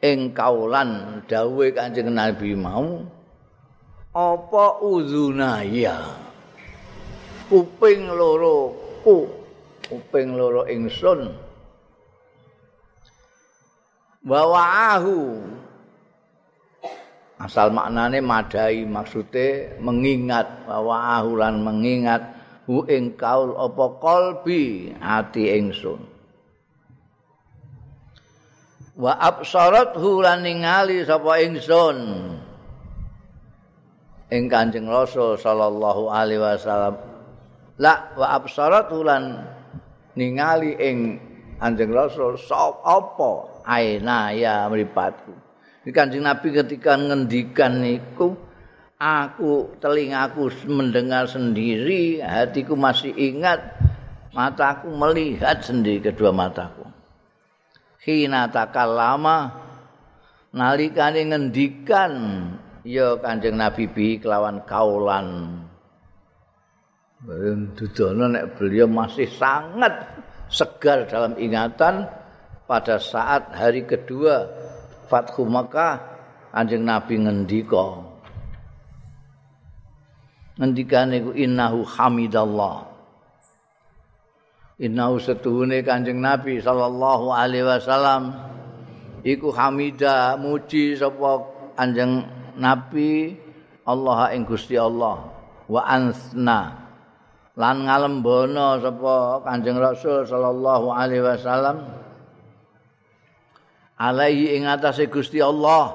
ing 0.00 0.32
kaulan 0.32 1.20
dawuhe 1.28 1.76
Kanjeng 1.76 2.08
Nabi 2.08 2.56
mau 2.56 3.04
apa 4.16 4.66
uzunaya 4.82 6.16
kuping 7.52 8.08
loro 8.08 8.72
ku 9.04 9.28
kuping 9.84 10.32
loro 10.38 10.64
ingsun. 10.64 11.36
Bawaahu 14.24 15.18
asal 17.40 17.72
maknane 17.72 18.20
madai 18.20 18.84
maksude 18.84 19.80
mengingat 19.80 20.68
bawaahu 20.68 21.40
lan 21.40 21.64
mengingat 21.64 22.20
hu 22.68 22.84
ing 22.84 23.16
kaul 23.16 23.56
apa 23.56 23.84
kalbi 23.96 24.92
ati 25.00 25.56
ingsun. 25.56 26.00
Wa 29.00 29.16
absarat 29.16 29.96
lan 29.96 30.44
ningali 30.44 31.00
sapa 31.08 31.40
ingsun. 31.40 31.98
Ing 34.30 34.46
Kanjeng 34.46 34.86
Rasul 34.86 35.40
sallallahu 35.40 36.12
alaihi 36.12 36.38
wasallam. 36.38 36.94
La 37.80 38.12
wa 38.12 38.36
absarat 38.36 38.92
lan 38.92 39.40
ningali 40.12 40.76
ing 40.76 41.16
Kanjeng 41.56 41.96
Rasul 41.96 42.36
sapa 42.36 42.84
apa 42.84 43.32
aina 43.64 44.36
ya 44.36 44.68
mripatku 44.68 45.49
Kanjeng 45.88 46.28
Nabi 46.28 46.52
ketika 46.52 46.92
ngendikan 47.00 47.80
niku 47.80 48.36
aku 49.00 49.80
telingaku 49.80 50.52
mendengar 50.68 51.24
sendiri 51.24 52.20
hatiku 52.20 52.76
masih 52.76 53.16
ingat 53.16 53.80
mataku 54.36 54.92
melihat 54.92 55.64
sendiri 55.64 56.12
kedua 56.12 56.36
mataku. 56.36 56.84
Hina 58.04 58.52
takallama 58.52 59.56
nalikane 60.52 61.32
ngendikan 61.32 62.12
ya 62.84 63.16
Kanjeng 63.16 63.56
Nabi 63.56 63.88
bi 63.88 64.20
kelawan 64.20 64.60
kaulan. 64.68 65.56
Dudono 67.72 68.32
nek 68.32 68.56
beliau 68.56 68.84
masih 68.84 69.28
sangat 69.32 69.92
segar 70.52 71.08
dalam 71.08 71.36
ingatan 71.40 72.04
pada 72.68 72.96
saat 73.00 73.52
hari 73.56 73.84
kedua 73.84 74.59
Fathu 75.10 75.42
Makkah 75.50 75.98
Kanjeng 76.54 76.86
Nabi 76.86 77.18
ngendika 77.18 78.10
ngendikane 80.60 81.24
ku 81.24 81.32
innahu 81.32 81.80
hamidallah. 81.88 82.84
Innahu 84.80 85.16
setuhune 85.20 85.80
kanjeng 85.80 86.20
nabi 86.20 86.60
sallallahu 86.60 87.32
alaihi 87.32 87.64
wasallam. 87.64 88.36
Iku 89.24 89.52
hamida 89.52 90.36
muji 90.36 90.96
sapa 90.96 91.44
kanjeng 91.76 92.24
nabi 92.56 93.36
Allah 93.88 94.32
ing 94.36 94.44
Gusti 94.44 94.76
Allah. 94.76 95.32
Wa 95.68 95.84
ansna 95.88 96.88
lan 97.56 97.84
ngalembono 97.88 98.80
sapa 98.80 99.44
kanjeng 99.44 99.80
rasul 99.80 100.24
sallallahu 100.24 100.92
alaihi 100.92 101.24
wasallam 101.24 101.99
alaihi 104.00 104.56
ing 104.56 104.64
atase 104.64 105.12
Gusti 105.12 105.44
Allah 105.44 105.92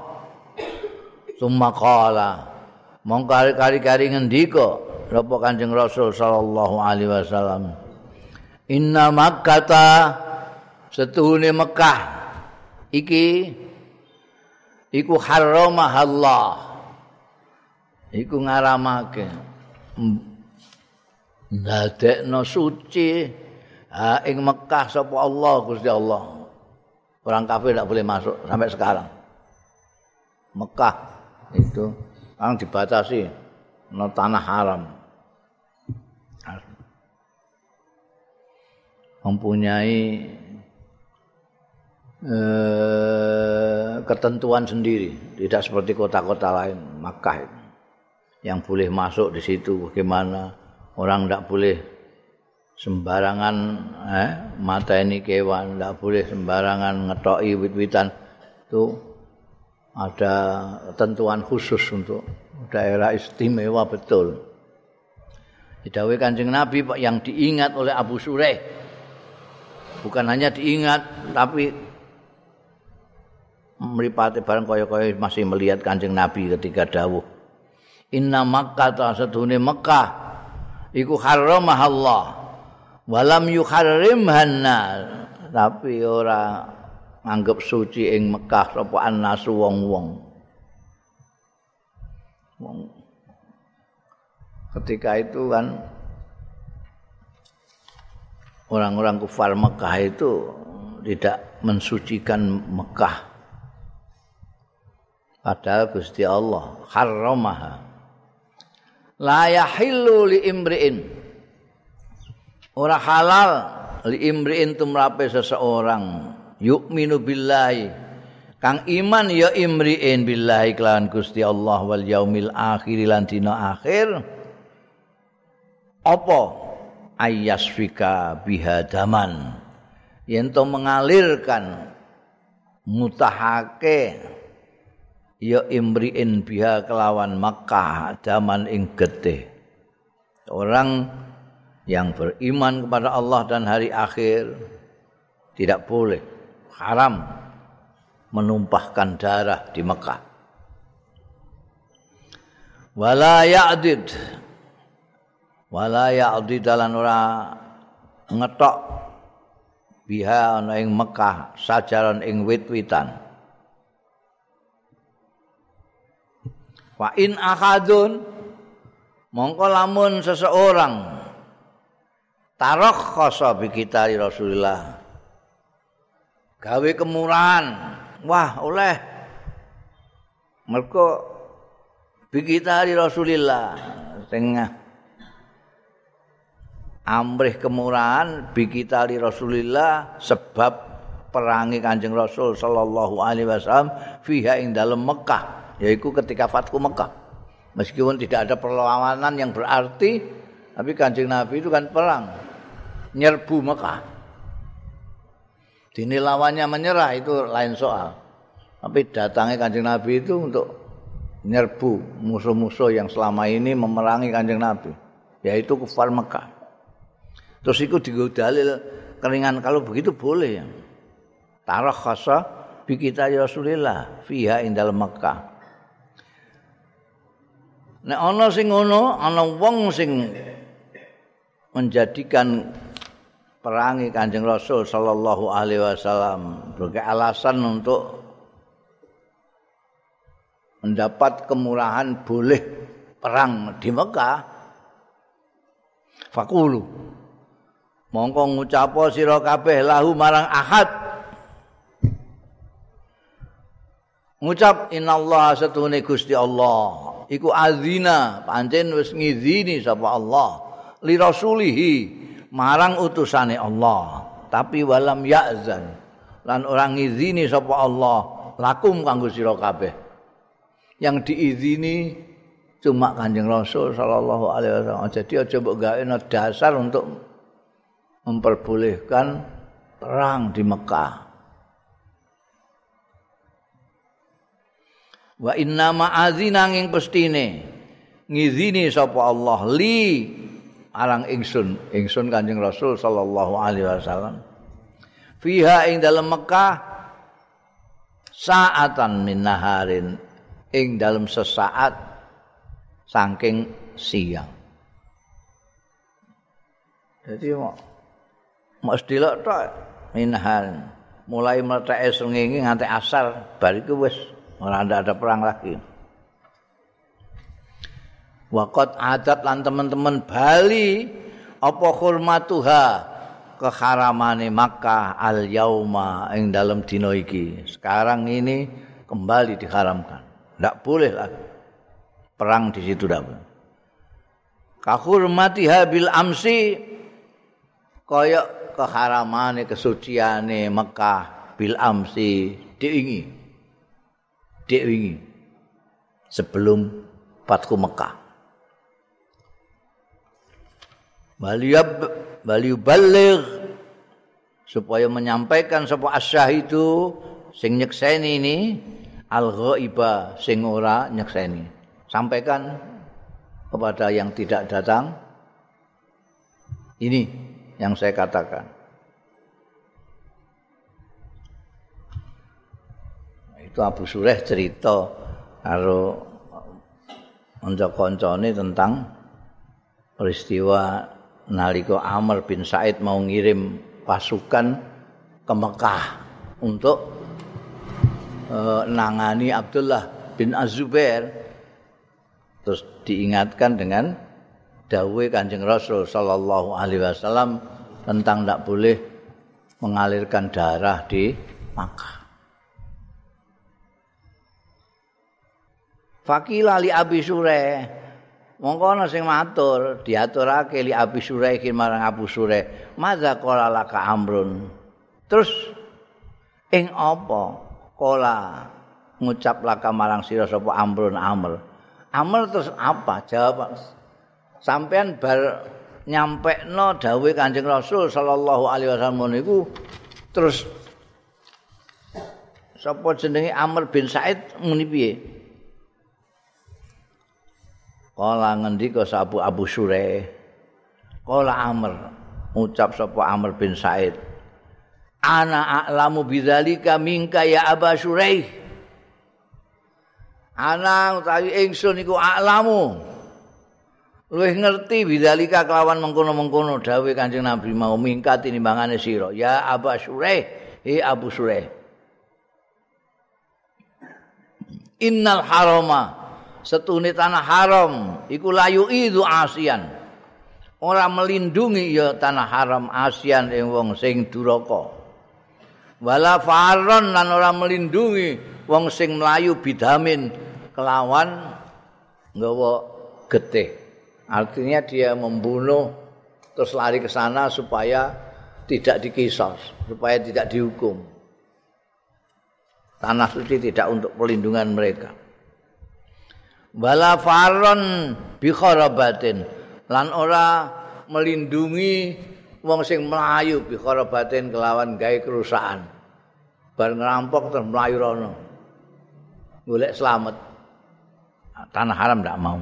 summa 1.41 1.73
qala 1.73 2.45
mongko 3.01 3.57
kari-kari 3.57 4.13
ngendika 4.13 4.77
sapa 5.09 5.35
kanjeng 5.41 5.73
rasul 5.73 6.13
sallallahu 6.13 6.77
alaihi 6.77 7.09
wasallam 7.09 7.73
Inna 8.65 9.13
Makkata 9.13 10.17
setuhune 10.89 11.53
Mekah 11.53 11.99
iki 12.89 13.53
iku 14.89 15.21
haramah 15.21 15.93
Allah. 15.93 16.45
Iku 18.15 18.41
ngaramake. 18.41 19.27
Ndadekno 21.51 22.41
suci 22.41 23.29
ha 23.93 24.25
ing 24.25 24.41
Mekah 24.41 24.85
sapa 24.89 25.13
Allah 25.13 25.55
Gusti 25.61 25.89
Allah. 25.91 26.34
Orang 27.25 27.49
kafir 27.49 27.73
tidak 27.73 27.89
boleh 27.89 28.05
masuk 28.05 28.35
sampai 28.45 28.69
sekarang. 28.69 29.07
Mekah 30.53 30.95
itu 31.57 31.89
orang 32.37 32.55
dibatasi 32.61 33.25
no 33.91 34.07
tanah 34.13 34.43
haram. 34.45 34.81
mempunyai 39.25 40.21
eh, 42.21 43.93
ketentuan 44.05 44.69
sendiri, 44.69 45.17
tidak 45.41 45.65
seperti 45.65 45.97
kota-kota 45.97 46.53
lain, 46.53 46.77
Makkah 47.01 47.41
yang 48.45 48.61
boleh 48.61 48.85
masuk 48.93 49.33
di 49.33 49.41
situ 49.41 49.89
bagaimana 49.89 50.53
orang 51.01 51.25
tidak 51.25 51.49
boleh 51.49 51.94
sembarangan 52.75 53.55
eh, 54.11 54.31
mata 54.59 54.99
ini 54.99 55.23
kewan, 55.23 55.79
tidak 55.79 55.93
boleh 55.99 56.23
sembarangan 56.27 56.95
ngetoki 57.11 57.51
wit-witan. 57.55 58.07
Itu 58.67 58.99
ada 59.95 60.35
ketentuan 60.91 61.39
khusus 61.39 61.79
untuk 61.95 62.27
daerah 62.67 63.15
istimewa 63.15 63.87
betul. 63.87 64.43
Didawai 65.87 66.17
kanjeng 66.17 66.49
Nabi 66.49 66.83
yang 66.99 67.21
diingat 67.21 67.77
oleh 67.77 67.93
Abu 67.93 68.17
Sureh. 68.17 68.57
Bukan 70.01 70.25
hanya 70.27 70.49
diingat, 70.49 71.31
tapi 71.33 71.69
meripati 73.79 74.41
barang 74.41 74.65
kaya-kaya 74.65 75.13
masih 75.15 75.43
melihat 75.45 75.79
kanjeng 75.85 76.13
Nabi 76.13 76.51
ketika 76.57 76.89
dawuh. 76.89 77.23
Inna 78.13 78.45
Makkah 78.45 78.91
ta 78.95 79.13
sedune 79.17 79.57
Mekah 79.59 80.07
iku 80.95 81.15
haramah 81.19 81.79
Allah. 81.79 82.44
Walam 83.05 83.45
yuharrimhanna 83.53 84.79
tapi 85.53 86.01
ora 86.01 86.65
anggap 87.21 87.61
suci 87.61 88.09
ing 88.09 88.33
Mekah 88.33 88.73
sapa 88.73 88.97
annasu 89.05 89.53
wong-wong. 89.53 90.07
Wong. 92.59 92.79
Ketika 94.73 95.21
itu 95.21 95.47
kan 95.53 95.79
orang-orang 98.73 99.21
kufar 99.21 99.53
Mekah 99.53 99.95
itu 100.01 100.49
tidak 101.05 101.61
mensucikan 101.61 102.65
Mekah. 102.73 103.21
Padahal 105.45 105.93
Gusti 105.93 106.25
Allah 106.25 106.73
haramaha 106.89 107.77
la 109.21 109.45
yahillu 109.47 110.25
li 110.25 110.41
imri'in 110.41 111.24
ora 112.75 112.99
halal 112.99 113.51
li 114.05 114.29
imri'in 114.29 114.75
tumrape 114.77 115.31
seseorang. 115.31 116.35
Yu'minu 116.61 117.19
billahi. 117.19 118.05
Kang 118.59 118.87
iman 118.87 119.27
ya 119.31 119.51
imri'in 119.51 120.23
billahi 120.23 120.75
kelawan 120.75 121.11
Gusti 121.11 121.43
Allah 121.43 121.79
wal 121.83 122.05
yaumil 122.05 122.51
akhir 122.53 122.99
lan 123.07 123.27
dina 123.27 123.75
akhir. 123.75 124.21
Apa? 126.05 126.41
Ayasfika 127.15 128.43
bihadaman 128.43 129.55
yen 130.27 130.51
to 130.51 130.65
mengalirkan 130.65 131.95
mutahake 132.83 134.19
ya 135.41 135.65
imriin 135.69 136.41
biha 136.45 136.85
kelawan 136.85 137.37
Makkah 137.37 138.19
zaman 138.21 138.69
ing 138.69 138.93
getih. 138.97 139.47
Orang 140.49 141.09
yang 141.85 142.13
beriman 142.17 142.89
kepada 142.89 143.13
Allah 143.13 143.41
dan 143.45 143.69
hari 143.69 143.93
akhir 143.93 144.57
tidak 145.53 145.85
boleh 145.85 146.21
haram 146.75 147.21
menumpahkan 148.33 149.15
darah 149.15 149.69
di 149.71 149.81
Mekah. 149.85 150.19
Wala 152.95 153.45
ya'did 153.45 154.11
wala 155.69 156.11
ya'di 156.15 156.63
dalan 156.63 156.91
ora 156.95 157.19
ngetok 158.31 158.77
biha 160.09 160.63
ana 160.63 160.79
ing 160.81 160.89
Mekah 160.95 161.53
sajaran 161.59 162.25
ing 162.25 162.47
wit-witan. 162.47 163.13
Wa 166.95 167.11
in 167.19 167.35
ahadun 167.35 168.23
mongko 169.35 169.65
lamun 169.67 170.23
seseorang 170.23 171.14
tarakh 172.55 173.19
khasa 173.19 173.55
bi 173.55 173.67
kita 173.71 174.07
Rasulullah 174.15 175.05
gawe 176.65 176.91
kemurahan. 176.97 177.65
Wah 178.25 178.57
oleh. 178.65 178.95
Bi 182.33 182.41
kita 182.41 182.81
Rasulullah 182.97 183.77
tengah 184.33 184.69
amrih 187.05 187.61
kemurahan 187.61 188.49
bikita 188.49 189.05
li 189.05 189.21
Rasulillah 189.21 190.17
sebab 190.17 190.73
perangi 191.29 191.77
Kanjeng 191.77 192.17
Rasul 192.17 192.57
sallallahu 192.57 193.21
alaihi 193.21 193.45
wasallam 193.45 193.93
fiha 194.25 194.57
ing 194.57 194.73
dalam 194.73 195.05
Mekah 195.05 195.77
yaitu 195.77 196.09
ketika 196.09 196.49
Fathu 196.49 196.81
Mekah. 196.81 197.13
Meskipun 197.77 198.17
tidak 198.17 198.49
ada 198.49 198.55
perlawanan 198.57 199.37
yang 199.37 199.53
berarti 199.53 200.17
tapi 200.73 200.91
Kanjeng 200.97 201.29
Nabi 201.29 201.61
itu 201.61 201.69
kan 201.69 201.93
perang 201.93 202.25
nyerbu 203.15 203.55
Mekah 203.63 203.99
dini 205.95 206.19
lawannya 206.19 206.67
menyerah 206.67 207.15
itu 207.15 207.47
lain 207.47 207.73
soal 207.79 208.11
tapi 208.83 209.07
datangnya 209.09 209.55
Kanjeng 209.55 209.87
Nabi 209.87 210.19
itu 210.19 210.35
untuk 210.37 210.67
nyerbu 211.47 212.21
musuh-musuh 212.21 212.91
yang 212.91 213.07
selama 213.07 213.47
ini 213.47 213.71
memerangi 213.73 214.29
Kanjeng 214.29 214.59
Nabi 214.59 214.91
yaitu 215.41 215.79
kufar 215.79 216.11
Mekah 216.11 216.55
Terus 217.65 217.81
itu 217.81 217.97
digo 217.97 218.29
dalil 218.29 218.77
keringan 219.17 219.57
kalau 219.57 219.81
begitu 219.81 220.13
boleh 220.13 220.61
ya. 220.61 220.65
Tarah 221.65 221.97
khasa 221.97 222.37
bi 222.85 222.93
kita 222.93 223.25
ya 223.25 223.49
Rasulillah 223.49 224.21
fiha 224.29 224.61
ing 224.61 224.77
dalem 224.77 225.01
Mekah. 225.01 225.37
Nek 228.05 228.19
ana 228.21 228.53
sing 228.53 228.69
ngono, 228.69 229.17
ana 229.17 229.41
wong 229.41 229.89
sing 229.89 230.29
menjadikan 231.73 232.69
perangi 233.65 234.13
Kanjeng 234.13 234.45
Rasul 234.45 234.85
sallallahu 234.85 235.49
alaihi 235.49 235.81
wasallam. 235.81 236.69
Sebagai 236.77 237.01
alasan 237.01 237.57
untuk 237.65 238.21
mendapat 240.85 241.49
kemurahan 241.49 242.21
boleh 242.21 242.61
perang 243.17 243.81
di 243.81 243.89
Mekah. 243.89 244.37
Fakulu. 246.29 246.85
Mongko 248.13 248.41
ngucapo 248.53 249.09
sira 249.09 249.41
kabeh 249.41 249.81
lahu 249.81 250.13
marang 250.13 250.45
ahad. 250.45 250.87
Ngucap 254.45 254.93
innallaha 254.93 255.57
satune 255.57 256.05
Gusti 256.05 256.37
Allah. 256.37 257.25
Iku 257.33 257.49
azina 257.49 258.45
pancen 258.45 258.93
wis 258.93 259.09
ngizini 259.09 259.81
sapa 259.81 260.13
Allah. 260.13 260.61
Li 261.01 261.17
rasulihi 261.17 262.24
marang 262.55 263.03
utusane 263.03 263.59
Allah. 263.59 264.23
Tapi 264.47 264.87
walam 264.87 265.27
ya'zan. 265.27 265.83
Lan 266.47 266.63
orang 266.63 266.95
ngizini 266.95 267.43
sapa 267.51 267.75
Allah. 267.75 268.19
Lakum 268.55 269.03
kanggo 269.03 269.27
sira 269.27 269.51
kabeh. 269.51 269.91
Yang 271.03 271.27
diizini 271.27 272.15
cuma 272.79 273.11
Kanjeng 273.11 273.51
Rasul 273.51 273.91
sallallahu 273.91 274.45
alaihi 274.47 274.71
wasallam. 274.79 275.11
Jadi 275.11 275.33
aja 275.35 275.57
mbok 275.59 275.75
gawe 275.75 276.01
dasar 276.31 276.71
untuk 276.79 277.03
memperbolehkan 278.23 279.43
perang 279.99 280.55
di 280.55 280.63
Mekah. 280.63 281.13
Wa 285.35 285.51
inna 285.59 285.91
ma'azina 285.91 286.71
nging 286.71 286.87
pestine. 286.95 287.45
Ngizini 288.31 288.87
sapa 288.87 289.19
Allah. 289.19 289.67
Li 289.67 290.31
arang 290.95 291.27
ingsun 291.27 291.75
ingsun 291.91 292.31
Kanjeng 292.31 292.63
Rasul 292.63 292.95
sallallahu 292.95 293.53
alaihi 293.59 293.85
wasallam. 293.85 294.39
Fiha 295.43 295.91
ing 295.91 295.99
dalam 295.99 296.31
Mekah 296.31 296.79
saatan 298.31 299.27
min 299.27 299.43
naharin 299.43 300.15
ing 300.71 300.95
dalam 300.95 301.27
sesaat 301.27 301.93
saking 303.05 303.69
siang. 303.99 304.49
Jadi 307.25 307.51
mesti 308.85 309.15
lek 309.17 309.35
tok 309.41 309.65
minhan 310.13 310.85
mulai 311.25 311.57
meletak 311.65 312.05
srengenge 312.13 312.61
nganti 312.61 312.85
asar 312.85 313.57
bar 313.57 313.73
iku 313.73 313.97
wis 313.97 314.13
ora 314.61 314.85
ada, 314.85 315.01
ada 315.01 315.13
perang 315.17 315.41
lagi 315.41 315.73
Waqat 318.53 318.93
adat 319.01 319.41
lan 319.41 319.65
teman-teman 319.65 320.21
Bali 320.21 321.09
apa 321.57 321.87
hormatuha 321.97 322.85
keharamane 323.57 324.53
Makkah 324.53 325.17
al 325.17 325.49
yauma 325.49 326.29
ing 326.37 326.53
dalam 326.53 326.85
dina 326.85 327.09
iki. 327.15 327.65
Sekarang 327.65 328.29
ini 328.29 328.69
kembali 329.09 329.57
diharamkan. 329.57 330.21
Tidak 330.55 330.75
boleh 330.85 331.11
lagi 331.11 331.43
perang 332.35 332.69
di 332.69 332.81
situ 332.85 333.07
tidak 333.07 333.25
boleh. 333.25 333.43
Kahurmatiha 334.85 335.79
bil 335.89 336.05
amsi 336.13 336.77
kaya 338.05 338.45
keharamane 338.77 339.65
kesuciane 339.65 340.69
Mekah 340.69 341.55
bil 341.57 341.73
amsi 341.79 342.53
diingi 342.77 343.25
diingi 344.69 345.15
sebelum 346.29 347.01
Fathu 347.49 347.81
Mekah 347.81 348.24
Waliyab 351.35 352.07
bali 352.47 352.71
baligh 352.79 353.43
supaya 354.63 355.11
menyampaikan 355.11 355.83
sapa 355.83 356.15
asyahidu 356.15 357.11
sing 357.51 357.75
nyekseni 357.75 358.39
ini 358.39 358.57
al 359.27 359.51
ghaiba 359.51 360.39
sing 360.39 360.63
ora 360.63 361.11
nyekseni. 361.11 361.67
Sampaikan 362.07 362.79
kepada 363.67 364.07
yang 364.07 364.31
tidak 364.31 364.71
datang. 364.71 365.11
Ini 366.95 367.27
yang 367.75 367.91
saya 367.91 368.15
katakan. 368.15 368.63
Itu 373.59 373.83
Abu 373.83 374.07
Sureh 374.07 374.39
cerita 374.39 375.11
karo 375.59 376.23
kanca-kancane 377.59 378.55
tentang 378.55 379.03
peristiwa 380.15 381.14
nalika 381.49 382.01
Amr 382.01 382.45
bin 382.45 382.65
Said 382.65 383.01
mau 383.01 383.21
ngirim 383.21 383.77
pasukan 384.05 384.77
ke 385.45 385.53
Mekah 385.53 386.03
untuk 386.61 386.97
uh, 388.49 388.85
nangani 388.89 389.53
Abdullah 389.53 390.33
bin 390.33 390.57
Azubair 390.57 391.29
terus 392.65 392.81
diingatkan 393.05 393.77
dengan 393.77 394.17
dawuh 394.89 395.29
Kanjeng 395.29 395.65
Rasul 395.65 396.09
sallallahu 396.09 396.73
alaihi 396.73 397.01
wasallam 397.01 397.61
tentang 398.05 398.45
tidak 398.45 398.59
boleh 398.65 398.97
mengalirkan 399.81 400.49
darah 400.49 401.05
di 401.05 401.33
Makkah. 401.77 402.25
Fakila 406.25 406.81
li 406.81 406.89
Abi 406.89 407.21
Sure. 407.21 407.85
Mongko 408.55 408.85
ana 408.95 409.05
sing 409.11 409.27
matur, 409.27 409.99
diaturake 410.07 410.79
li 410.79 410.95
Abi 410.95 411.19
Sure 411.19 411.59
iki 411.59 411.75
marang 411.75 411.99
Abu 411.99 412.23
Sure. 412.23 412.91
Madza 412.95 413.35
qala 413.35 413.67
laka 413.67 413.99
amrun. 413.99 414.71
Terus 415.27 415.51
ing 416.71 416.87
apa 416.95 417.59
kala 417.99 418.63
ngucap 419.19 419.59
laka 419.59 419.91
marang 419.91 420.23
sira 420.23 420.47
sapa 420.47 420.71
amrun 420.71 421.19
amr. 421.19 421.59
Amal 422.15 422.47
terus 422.47 422.71
apa? 422.79 423.27
Jawab. 423.27 423.75
Sampean 424.63 425.19
bar 425.19 425.67
nyampe 426.07 426.63
dawe 426.71 427.29
kanjeng 427.35 427.67
Rasul 427.67 428.07
sallallahu 428.07 428.71
alaihi 428.71 428.87
wasallam 428.93 429.35
niku 429.35 429.67
terus 430.31 430.63
sapa 432.79 433.17
jenenge 433.19 433.51
Amr 433.51 433.91
bin 433.91 434.07
Said 434.07 434.39
muni 434.63 434.87
piye? 434.87 435.34
Kala 438.15 438.55
ngendika 438.63 439.03
sabu 439.03 439.43
Abu 439.43 439.67
Sure. 439.67 440.23
Kala 441.27 441.53
Amr 441.67 441.93
ucap 442.55 442.95
sapa 442.95 443.21
Amr 443.27 443.59
bin 443.59 443.75
Said. 443.75 444.15
Ana 445.19 445.83
a'lamu 445.83 446.23
bidzalika 446.23 446.95
minka 446.95 447.43
ya 447.43 447.67
Aba 447.67 447.99
Suraih. 447.99 448.65
ana 450.55 451.19
utawi 451.19 451.51
ingsun 451.67 451.99
iku 451.99 452.15
aklamu 452.15 452.95
luwih 454.31 454.55
ngerti 454.55 455.03
bidzalika 455.03 455.67
kelawan 455.67 455.99
mengkono-mengkono 455.99 456.79
dawuh 456.79 457.11
Kanjeng 457.11 457.43
Nabi 457.43 457.75
mau 457.75 457.99
mingkat 457.99 458.47
tinimbangane 458.47 458.95
sira 458.95 459.35
ya 459.35 459.67
Abu 459.67 459.91
Sureh 459.99 460.47
he 460.81 461.03
Abu 461.03 461.27
Sureh 461.27 461.67
Innal 464.95 465.43
harama 465.43 466.24
setune 466.65 467.13
tanah 467.13 467.43
haram 467.45 467.93
iku 468.27 468.49
layu 468.49 468.89
itu 468.89 469.21
asian 469.21 469.85
ora 470.81 471.05
melindungi 471.05 471.93
ya 471.93 472.17
tanah 472.17 472.47
haram 472.49 472.89
asian 472.89 473.53
ing 473.53 473.69
wong 473.69 473.93
sing 473.93 474.27
duraka 474.33 474.89
wala 476.01 476.41
faron 476.41 477.13
lan 477.13 477.29
ora 477.29 477.53
melindungi 477.53 478.35
wong 478.65 478.89
sing 478.89 479.21
mlayu 479.21 479.61
bidamin 479.61 480.33
kelawan 480.75 481.55
nggawa 482.35 482.83
getih. 483.31 483.71
Artinya 484.27 484.83
dia 484.83 485.15
membunuh 485.15 485.93
terus 486.53 486.75
lari 486.75 486.99
ke 486.99 487.07
sana 487.07 487.47
supaya 487.47 488.11
tidak 488.65 489.05
dikisos, 489.05 489.59
supaya 489.87 490.19
tidak 490.19 490.51
dihukum. 490.51 490.99
Tanah 492.99 493.29
suci 493.29 493.61
tidak 493.61 493.85
untuk 493.91 494.11
pelindungan 494.17 494.73
mereka. 494.73 495.13
Bala 496.75 497.15
faron 497.15 498.11
bi 498.35 498.51
kharabatin 498.51 499.47
lan 499.87 500.11
ora 500.11 500.67
melindungi 501.07 502.19
wong 502.59 502.83
sing 502.83 503.07
melayu 503.07 503.63
bi 503.63 503.79
kharabatin 503.79 504.51
kelawan 504.51 504.99
gawe 504.99 505.17
kerusakan. 505.23 505.87
Bar 506.75 506.91
ngerampok 506.91 507.55
terus 507.55 507.63
melayu 507.71 507.95
rono. 507.95 508.31
Golek 509.63 509.95
selamat. 509.95 510.35
tanah 511.71 511.95
haram 511.95 512.19
tidak 512.19 512.35
mau. 512.43 512.59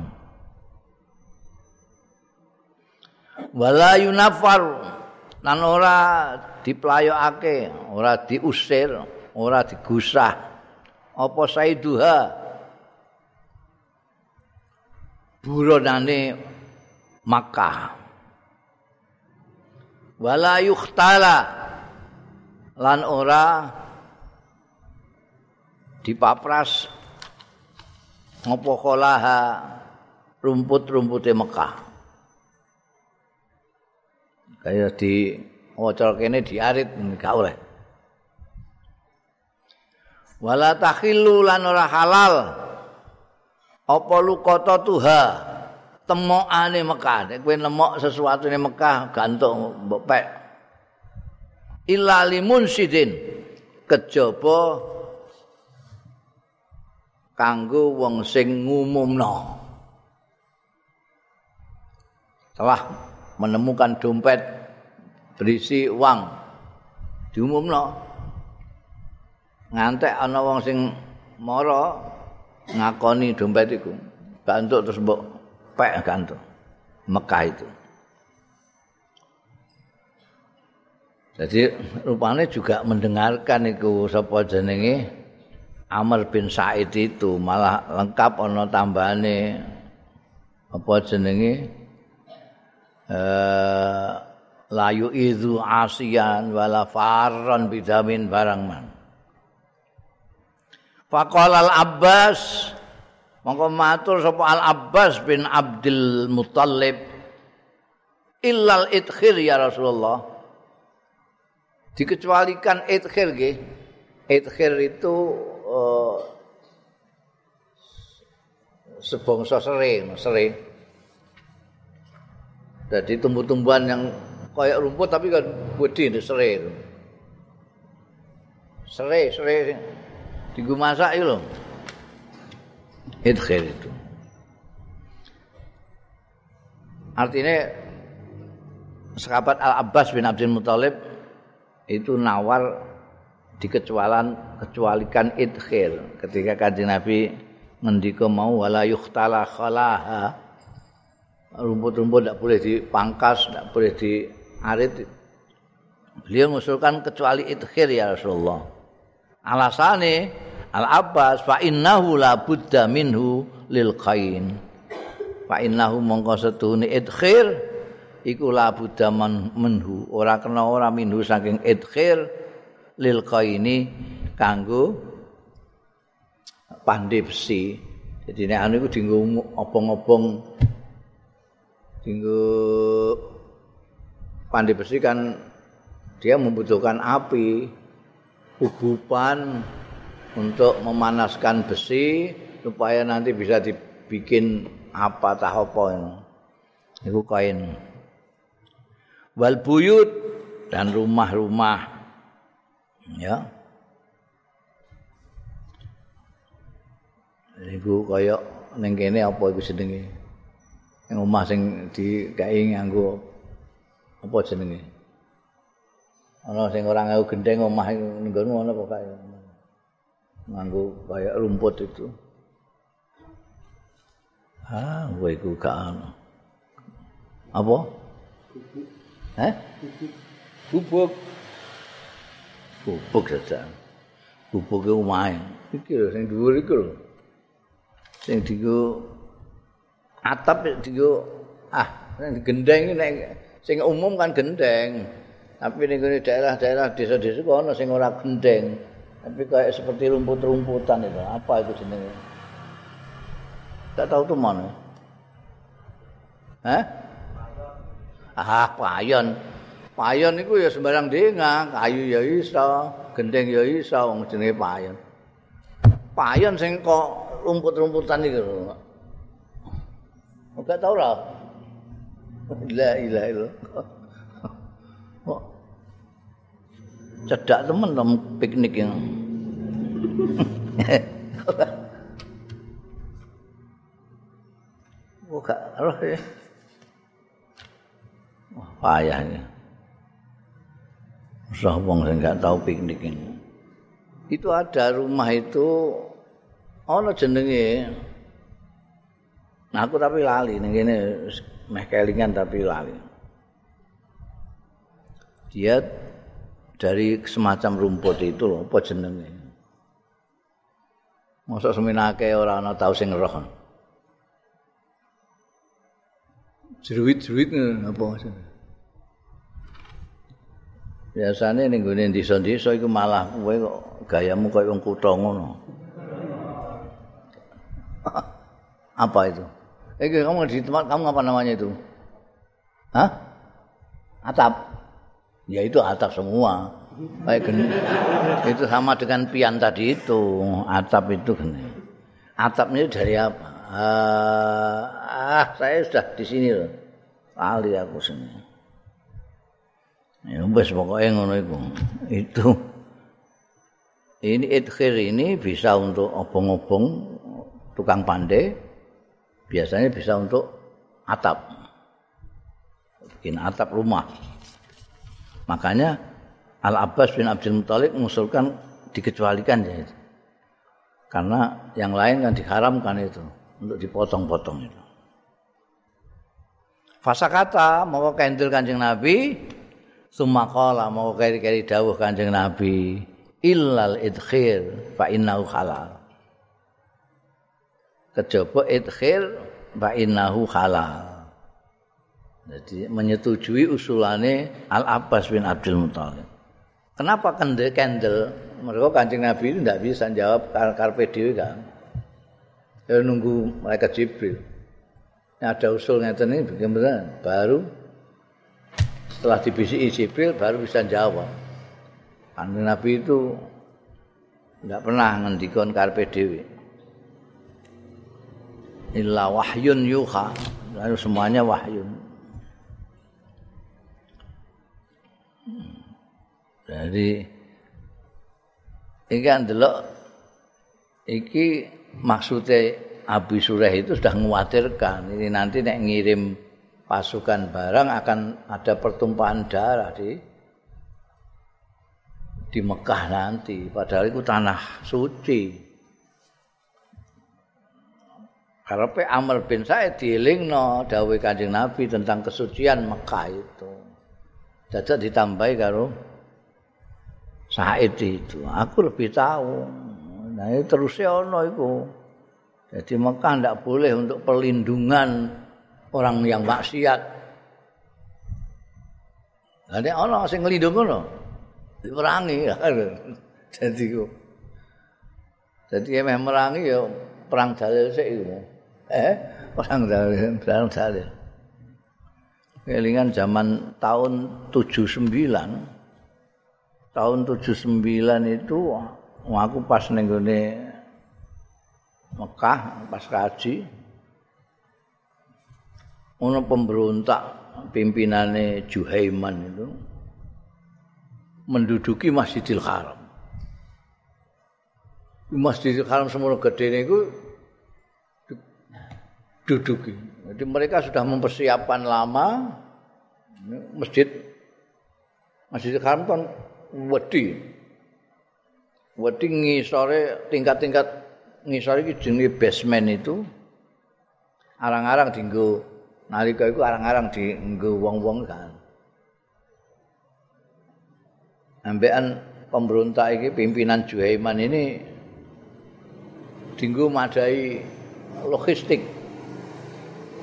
Wala 3.58 3.98
yunafar 3.98 4.62
lan 5.42 5.60
ora 5.66 5.98
diplayokake, 6.62 7.90
ora 7.90 8.22
diusir, 8.22 8.94
ora 9.34 9.66
digusah. 9.66 10.34
Apa 11.18 11.44
saiduha? 11.50 12.43
Buronane 15.44 16.40
Makkah. 17.28 18.00
Wala 20.24 20.64
yukhtala 20.64 21.38
lan 22.80 23.04
ora 23.04 23.68
dipapras 26.00 26.88
ngopo 28.48 28.72
kolaha 28.80 29.40
rumput-rumpute 30.40 31.36
Mekah. 31.36 31.74
Kaya 34.64 34.88
di 34.96 35.36
wocol 35.76 36.16
kene 36.16 36.40
diarit 36.40 36.88
gak 37.20 37.36
oleh. 37.36 37.56
Wala 40.40 40.72
takhillu 40.80 41.44
lan 41.44 41.68
ora 41.68 41.84
halal 41.92 42.34
apa 43.94 44.16
lukata 44.20 44.82
tuha 44.82 45.22
temokane 46.10 46.82
Mekah. 46.82 47.20
Nek 47.30 47.38
kowe 47.46 47.54
nemok 47.54 48.02
sesuatu 48.02 48.50
ning 48.50 48.66
Mekah 48.66 49.14
gantung 49.14 49.86
mbok 49.86 50.02
pek. 50.10 50.26
Illa 51.90 52.24
limun 52.26 52.64
sidin 52.66 53.12
kejaba 53.86 54.80
kanggo 57.36 57.94
wong 58.00 58.24
sing 58.24 58.66
ngumumno. 58.66 59.62
Setelah 62.54 62.82
menemukan 63.42 63.98
dompet 64.00 64.40
berisi 65.36 65.90
uang 65.90 66.20
diumumno. 67.34 67.84
Ngantek 69.74 70.14
ana 70.22 70.40
wong 70.40 70.62
sing 70.62 70.94
mara 71.42 72.13
ngakoni 72.72 73.36
dompet 73.36 73.76
iku. 73.76 73.92
Gantuk 74.48 74.88
terus 74.88 75.00
mbok 75.04 75.20
pek 75.76 76.04
gantuk. 76.04 76.40
Mekah 77.10 77.44
itu. 77.52 77.68
Jadi 81.34 81.66
rupanya 82.06 82.46
juga 82.46 82.86
mendengarkan 82.86 83.66
itu 83.66 84.06
sapa 84.06 84.46
jenenge 84.46 85.10
Amr 85.90 86.30
bin 86.30 86.46
Said 86.46 86.94
itu 86.94 87.42
malah 87.42 87.90
lengkap 87.90 88.38
ana 88.38 88.70
tambahane 88.70 89.58
apa 90.70 90.94
jenenge 91.02 91.74
eh 93.10 94.10
layu 94.74 95.10
itu 95.10 95.58
asian 95.58 96.54
wala 96.54 96.86
farron 96.86 97.66
bidamin 97.66 98.30
barang 98.30 98.62
man. 98.70 98.93
Faqala 101.14 101.70
al 101.70 101.72
Abbas 101.78 102.74
mongko 103.46 103.70
matur 103.70 104.18
sapa 104.26 104.50
al 104.50 104.62
Abbas 104.66 105.22
bin 105.22 105.46
Abdul 105.46 106.26
Muthalib 106.34 106.98
illal 108.42 108.90
idkhir 108.90 109.38
ya 109.38 109.62
Rasulullah 109.62 110.26
dikecualikan 111.94 112.90
idkhir 112.90 113.28
nggih 113.30 113.56
idkhir 114.26 114.74
itu 114.82 115.14
uh, 115.70 116.34
sebongso 119.04 119.60
sering, 119.60 120.16
sering. 120.16 120.56
Jadi 122.88 123.20
tumbuh-tumbuhan 123.20 123.84
yang 123.84 124.02
kayak 124.56 124.80
rumput 124.80 125.12
tapi 125.12 125.28
kan 125.28 125.44
gede 125.76 126.04
ini 126.08 126.20
serai. 126.24 126.62
Serai, 128.88 129.34
Tinggu 130.54 130.78
masak 130.78 131.18
itu 131.18 131.26
loh. 131.26 131.42
Idkhir 133.26 133.62
itu. 133.66 133.90
Artinya 137.14 137.70
sahabat 139.18 139.62
Al 139.62 139.86
Abbas 139.86 140.14
bin 140.14 140.26
Abdul 140.26 140.54
Muthalib 140.54 140.98
itu 141.86 142.18
nawar 142.18 142.82
dikecualan 143.62 144.34
kecualikan 144.60 145.36
idkhir 145.38 146.20
ketika 146.26 146.58
kanjeng 146.58 146.90
Nabi 146.90 147.32
ngendika 147.84 148.26
mau 148.26 148.66
wala 148.66 148.82
yuhtala 148.88 149.46
khalaha 149.46 150.34
rumput-rumput 151.54 152.26
tidak 152.26 152.38
boleh 152.42 152.58
dipangkas 152.58 153.46
tidak 153.46 153.66
boleh 153.70 153.92
diarit 153.94 154.94
beliau 156.26 156.50
mengusulkan 156.50 157.06
kecuali 157.06 157.46
idkhir 157.46 157.88
ya 157.94 158.18
Rasulullah 158.18 158.73
alasane 159.44 160.32
Al 160.74 160.90
Abbas 160.90 161.46
fa 161.46 161.62
innahu 161.62 162.18
la 162.18 162.34
budda 162.42 162.90
minhu 162.90 163.46
lil 163.70 163.94
qain 163.94 164.58
fa 165.46 165.62
innahu 165.62 166.02
mongko 166.02 166.34
setune 166.34 166.90
idkhir 166.90 167.46
iku 168.26 168.50
la 168.50 168.74
budda 168.74 169.14
manhu 169.14 170.10
ora 170.10 170.42
kena 170.42 170.66
ora 170.66 170.90
minhu 170.90 171.22
saking 171.22 171.62
idkhir 171.62 172.26
lil 172.98 173.22
qaini 173.22 173.90
kanggo 174.34 174.98
pandhe 176.84 177.24
besi. 177.24 177.80
Jadi 178.24 178.48
nek 178.48 178.60
anu 178.60 178.74
iku 178.80 178.88
dienggo 178.88 179.20
obong-obong 179.60 180.26
dienggo 182.04 182.44
pandhe 184.48 184.74
besi 184.74 184.98
kan 185.00 185.36
dia 186.24 186.40
membutuhkan 186.40 187.04
api 187.04 187.68
ubupan 188.64 189.60
untuk 190.40 190.80
memanaskan 190.80 191.68
besi 191.68 192.32
supaya 192.64 193.04
nanti 193.04 193.36
bisa 193.36 193.60
dibikin 193.60 194.72
apa 194.96 195.36
tah 195.36 195.52
apa 195.52 195.84
ini. 195.92 196.14
Itu 197.04 197.22
kain. 197.28 197.76
Wal 199.36 199.60
buyut 199.60 200.10
dan 200.72 200.96
rumah-rumah. 200.96 201.92
Ya. 203.20 203.44
Iku 207.60 208.08
kaya 208.08 208.40
ning 208.80 208.96
kene 208.96 209.28
apa 209.28 209.44
iku 209.52 209.60
jenenge? 209.60 210.08
Ning 211.12 211.18
omah 211.20 211.44
sing 211.44 211.92
dikai 211.92 212.72
nganggo 212.72 213.20
apa 214.24 214.38
jenenge? 214.48 215.03
Ana 216.44 216.68
sing 216.76 216.84
ora 216.84 217.08
nganggo 217.08 217.32
gendeng 217.32 217.64
omah 217.64 217.88
ning 217.96 218.36
ngono 218.36 218.84
kaya? 218.84 219.16
nganggo 220.44 220.92
kayak 221.08 221.40
rumput 221.40 221.76
itu. 221.88 222.12
Ah, 224.68 225.08
kowe 225.20 225.28
iku 225.32 225.56
gak 225.60 225.76
ana. 225.76 226.08
Apa? 227.52 227.78
Hah? 229.40 229.54
Bubuk. 230.72 231.12
Bubuk 232.88 233.26
saja. 233.28 233.68
Bubuk 234.52 234.88
itu 234.88 235.00
main. 235.04 235.40
Iki 235.74 235.94
lho, 235.96 236.08
yang 236.16 236.24
dhuwur 236.32 236.54
iku 236.60 236.74
lho. 236.80 236.92
Sing 238.24 238.40
digo 238.44 239.04
atap 240.24 240.64
digo 240.80 241.28
ah, 241.72 242.16
sing 242.16 242.40
gendeng 242.48 242.96
nek 242.96 243.36
sing 243.64 243.84
umum 243.84 244.16
kan 244.16 244.32
gendeng. 244.32 245.08
Tapi 245.60 245.82
ning 245.88 246.00
daerah-daerah 246.02 246.92
desa-desa 246.96 247.40
kok 247.44 247.60
ana 247.60 247.72
sing 247.74 247.90
ora 247.94 248.10
gendeng. 248.22 248.78
Tapi 249.24 249.42
kayak 249.48 249.72
seperti 249.72 250.12
rumput-rumputan 250.12 251.08
itu. 251.08 251.22
Apa 251.24 251.64
itu 251.64 251.72
jenenge? 251.80 252.12
Tak 253.96 254.12
tahu 254.12 254.28
tuh 254.28 254.36
mana. 254.36 254.68
Hah? 256.68 256.84
Ah, 258.36 258.68
payon. 258.76 259.38
Payon 259.94 260.42
itu 260.42 260.58
ya 260.58 260.74
sembarang 260.74 261.06
dengar, 261.06 261.70
kayu 261.70 262.10
ya 262.10 262.22
iso, 262.26 262.90
gendeng 263.14 263.46
ya 263.46 263.62
iso, 263.62 264.00
wong 264.10 264.26
jenenge 264.26 264.58
payon. 264.58 264.98
Payon 266.18 266.58
sing 266.58 266.82
kok 266.82 267.40
rumput-rumputan 267.46 268.26
iki 268.26 268.42
lho. 268.42 268.74
Enggak 270.58 270.82
tahu 270.82 270.98
lah. 270.98 271.18
La 272.78 272.98
ilaha 273.00 273.28
illallah. 273.30 274.03
Cedak 277.30 277.66
temen 277.68 277.96
temen 277.96 278.18
piknik 278.40 278.74
yang 278.76 278.94
gak 285.44 285.60
roh 285.76 286.00
ya. 286.00 286.20
Wah, 288.56 288.70
payah 288.80 289.20
ya. 289.28 289.44
Usah 291.52 291.78
wong 291.84 292.08
sing 292.08 292.24
gak 292.24 292.40
tau 292.40 292.58
piknik 292.58 293.04
ini. 293.04 293.36
Itu 294.32 294.56
ada 294.56 294.96
rumah 294.96 295.30
itu 295.36 295.94
ana 296.88 297.12
jenenge. 297.12 297.92
Nah, 299.76 299.84
aku 299.84 300.00
tapi 300.00 300.24
lali 300.24 300.58
ning 300.58 300.72
kene 300.72 300.98
meh 301.68 301.86
kelingan 301.92 302.32
tapi 302.32 302.64
lali. 302.64 302.96
Dia 305.52 305.84
dari 306.84 307.16
semacam 307.24 307.80
rumput 307.80 308.20
itu 308.20 308.44
loh, 308.44 308.68
apa 308.68 308.84
jenenge? 308.84 309.32
Masa 311.48 311.72
seminake 311.72 312.28
ora 312.36 312.60
ana 312.60 312.76
tau 312.76 312.92
sing 312.92 313.08
roh. 313.16 313.32
Jeruit-jeruit 316.84 317.48
apa 317.88 318.04
maksudnya? 318.04 318.44
Biasanya 321.14 321.70
ning 321.72 321.86
gone 321.86 322.10
desa-desa 322.12 322.76
iku 322.76 322.90
malah 322.90 323.30
kowe 323.32 323.54
kok 323.54 323.78
gayamu 324.10 324.52
koyo 324.52 324.76
wong 324.76 324.82
kutha 324.84 325.14
ngono. 325.14 325.56
apa 329.08 329.20
itu? 329.32 329.46
Eh 330.02 330.10
kamu 330.10 330.50
di 330.50 330.60
tempat 330.60 330.90
kamu 330.90 331.04
apa 331.14 331.22
namanya 331.24 331.54
itu? 331.56 331.70
Hah? 332.92 333.14
Atap. 334.26 334.73
Ya 335.48 335.62
itu 335.64 335.80
atap 335.80 336.16
semua. 336.16 336.72
Baik 337.26 337.50
itu 338.46 338.70
sama 338.70 338.94
dengan 338.94 339.26
pian 339.34 339.58
tadi 339.58 339.98
itu. 339.98 340.46
Atap 340.70 341.10
itu 341.10 341.34
gini. 341.34 341.66
Atapnya 342.38 342.86
dari 342.86 343.18
apa? 343.18 343.50
Uh, 343.74 344.82
ah 345.10 345.48
saya 345.58 345.82
sudah 345.82 346.06
di 346.14 346.26
sini 346.26 346.50
loh. 346.54 346.70
Kali 347.34 347.74
aku 347.74 347.98
sini. 347.98 348.30
Ya 350.30 350.46
bos 350.46 350.70
pokoknya 350.70 351.10
ngono 351.18 351.34
itu 351.36 351.58
itu. 352.14 352.48
Ini 354.24 354.46
idkhir 354.56 354.94
ini 354.96 355.36
bisa 355.36 355.76
untuk 355.76 356.08
obong-obong 356.14 357.18
tukang 357.74 358.06
pandai. 358.06 358.54
Biasanya 359.50 359.90
bisa 359.90 360.16
untuk 360.16 360.48
atap. 361.10 361.44
Bikin 363.20 363.36
atap 363.42 363.74
rumah 363.74 364.08
Makanya 365.48 366.00
Al 366.64 366.80
Abbas 366.80 367.12
bin 367.16 367.28
Abdul 367.28 367.60
Muthalib 367.60 367.92
mengusulkan 367.92 368.56
dikecualikan 368.96 369.68
ya. 369.68 369.84
Karena 371.12 371.70
yang 371.78 371.94
lain 371.94 372.24
kan 372.26 372.34
diharamkan 372.34 372.96
itu 373.04 373.22
untuk 373.62 373.78
dipotong-potong 373.78 374.66
itu. 374.66 374.82
Fasa 377.04 377.28
kata 377.28 377.84
mau 377.84 378.16
kendil 378.16 378.48
kanjeng 378.48 378.80
Nabi, 378.80 379.36
sumakola 380.08 380.88
mau 380.88 381.12
keri-keri 381.14 381.68
dawuh 381.68 382.00
kanjeng 382.00 382.32
Nabi, 382.32 383.04
illal 383.44 384.00
idkhir 384.00 384.96
fa 384.96 385.12
innahu 385.12 385.44
halal. 385.52 386.00
Kejaba 388.16 388.64
idkhir 388.72 389.22
fa 389.76 389.92
innahu 389.94 390.48
halal. 390.48 391.13
Jadi 392.44 392.92
menyetujui 392.92 393.72
usulannya 393.72 394.68
Al 394.68 394.84
Abbas 394.84 395.32
bin 395.32 395.48
Abdul 395.48 395.88
Muthalib. 395.88 396.28
Kenapa 396.94 397.34
kendel 397.40 397.72
kendel? 397.72 398.36
Mereka 398.64 398.96
kancing 398.96 399.24
Nabi 399.24 399.46
itu 399.52 399.60
tidak 399.64 399.80
bisa 399.84 400.06
jawab 400.12 400.52
karpe 400.52 401.04
dewi 401.08 401.36
kan. 401.36 401.60
Ya 402.88 403.00
nunggu 403.00 403.64
mereka 403.64 403.88
Jibril. 403.92 404.40
Ini 405.40 405.46
ada 405.52 405.72
usulnya 405.72 406.16
ini 406.16 406.44
bagaimana? 406.44 407.04
Baru 407.24 407.64
setelah 409.12 409.40
dibisiki 409.40 409.88
Jibril 409.92 410.36
baru 410.36 410.64
bisa 410.64 410.84
jawab. 410.84 411.28
Kancing 412.36 412.64
Nabi 412.68 413.00
itu 413.00 413.36
tidak 414.64 414.80
pernah 414.84 415.12
ngendikon 415.24 415.72
karpe 415.72 416.04
dewi. 416.12 416.44
Illa 418.94 419.32
wahyun 419.32 419.88
yuha. 419.88 420.28
Lalu 420.76 420.96
semuanya 420.96 421.42
wahyun. 421.42 422.13
Jadi 426.74 427.10
iki 429.14 429.22
kan 429.22 429.46
delok 429.46 429.86
iki 431.06 431.70
maksudnya 432.02 432.74
Abi 433.06 433.38
Surah 433.38 433.70
itu 433.70 433.94
sudah 433.94 434.16
mengkhawatirkan 434.18 435.14
ini 435.14 435.30
nanti 435.30 435.62
nek 435.62 435.78
ngirim 435.86 436.34
pasukan 436.90 437.54
barang 437.54 437.88
akan 437.94 438.20
ada 438.50 438.74
pertumpahan 438.80 439.46
darah 439.46 439.94
di 439.94 440.18
di 442.54 442.62
Mekah 442.62 443.04
nanti. 443.10 443.70
Padahal 443.70 444.14
itu 444.14 444.22
tanah 444.22 444.86
suci. 444.86 445.42
Karepe 448.64 449.04
Amr 449.04 449.44
bin 449.44 449.68
Said 449.68 450.00
dielingno 450.00 450.88
dawuh 450.88 451.20
Kanjeng 451.20 451.52
Nabi 451.52 451.90
tentang 451.90 452.24
kesucian 452.24 452.88
Mekah 452.88 453.26
itu. 453.28 453.72
Dadak 454.72 455.04
ditambahi 455.04 455.54
karo 455.60 456.13
Said 457.54 457.94
itu. 458.02 458.42
Aku 458.50 458.82
lebih 458.82 459.14
tahu. 459.14 459.62
Nah, 460.34 460.50
itu 460.50 460.66
terusnya 460.66 461.14
ono 461.14 461.40
iku. 461.46 461.72
Jadi 462.74 462.98
Mekah 462.98 463.34
ndak 463.38 463.56
boleh 463.62 463.94
untuk 463.94 464.26
perlindungan 464.26 465.30
orang 465.94 466.26
yang 466.26 466.42
maksiat. 466.42 467.02
Ada 469.70 469.94
ono 469.94 470.26
sing 470.26 470.42
nglindung 470.42 470.74
ngono. 470.74 471.00
Diperangi. 471.86 472.50
Jadi 473.62 473.84
ku. 473.94 474.06
Jadi 475.70 475.90
emeh 476.02 476.18
merangi 476.18 476.70
ya 476.70 476.82
perang 477.30 477.54
dalil 477.54 477.90
sik 477.94 478.08
iku. 478.10 478.38
eh 478.94 479.16
perang 479.58 479.90
dalil 479.90 480.38
perang 480.38 480.70
dalil 480.70 481.08
kelingan 482.64 483.12
zaman 483.12 483.76
tahun 483.82 484.30
79 484.54 485.73
tahun 486.94 487.26
79 487.26 487.82
itu 488.30 488.58
aku 489.26 489.58
pas 489.66 489.90
ning 489.90 490.08
Mekah 492.14 492.86
pas 492.94 493.02
kaji 493.10 493.66
ono 496.22 496.40
pemberontak 496.46 497.22
pimpinane 497.74 498.70
Juhaiman 498.70 499.36
itu 499.50 499.68
menduduki 501.50 502.14
Masjidil 502.14 502.62
Haram. 502.62 503.02
Masjidil 505.34 505.90
Haram 505.90 506.08
semono 506.08 506.38
gede 506.38 506.70
niku 506.70 507.10
duduki. 509.44 509.92
Jadi 510.30 510.44
mereka 510.48 510.80
sudah 510.86 511.04
mempersiapkan 511.04 511.84
lama 511.84 512.56
masjid 513.76 514.08
Masjid 515.52 515.76
Haram 515.82 516.08
kan 516.08 516.22
wedi. 516.74 517.38
Wedi 518.98 519.26
ngisore 519.30 520.30
tingkat-tingkat 520.30 520.88
ngisore 521.46 521.86
iki 521.86 521.94
jenenge 522.02 522.30
basement 522.38 522.88
itu 522.90 523.26
arang-arang 524.62 525.10
dinggo 525.10 525.66
nalika 526.10 526.50
iku 526.50 526.62
arang-arang 526.62 527.10
dinggo 527.10 527.78
wong-wong 527.78 528.26
kan. 528.26 528.52
Ambekan 531.64 532.20
pemberontak 532.52 533.18
iki 533.18 533.28
pimpinan 533.32 533.88
Juhaiman 533.88 534.38
ini 534.38 534.84
dinggo 536.60 536.92
madai 536.92 537.64
logistik 538.28 538.84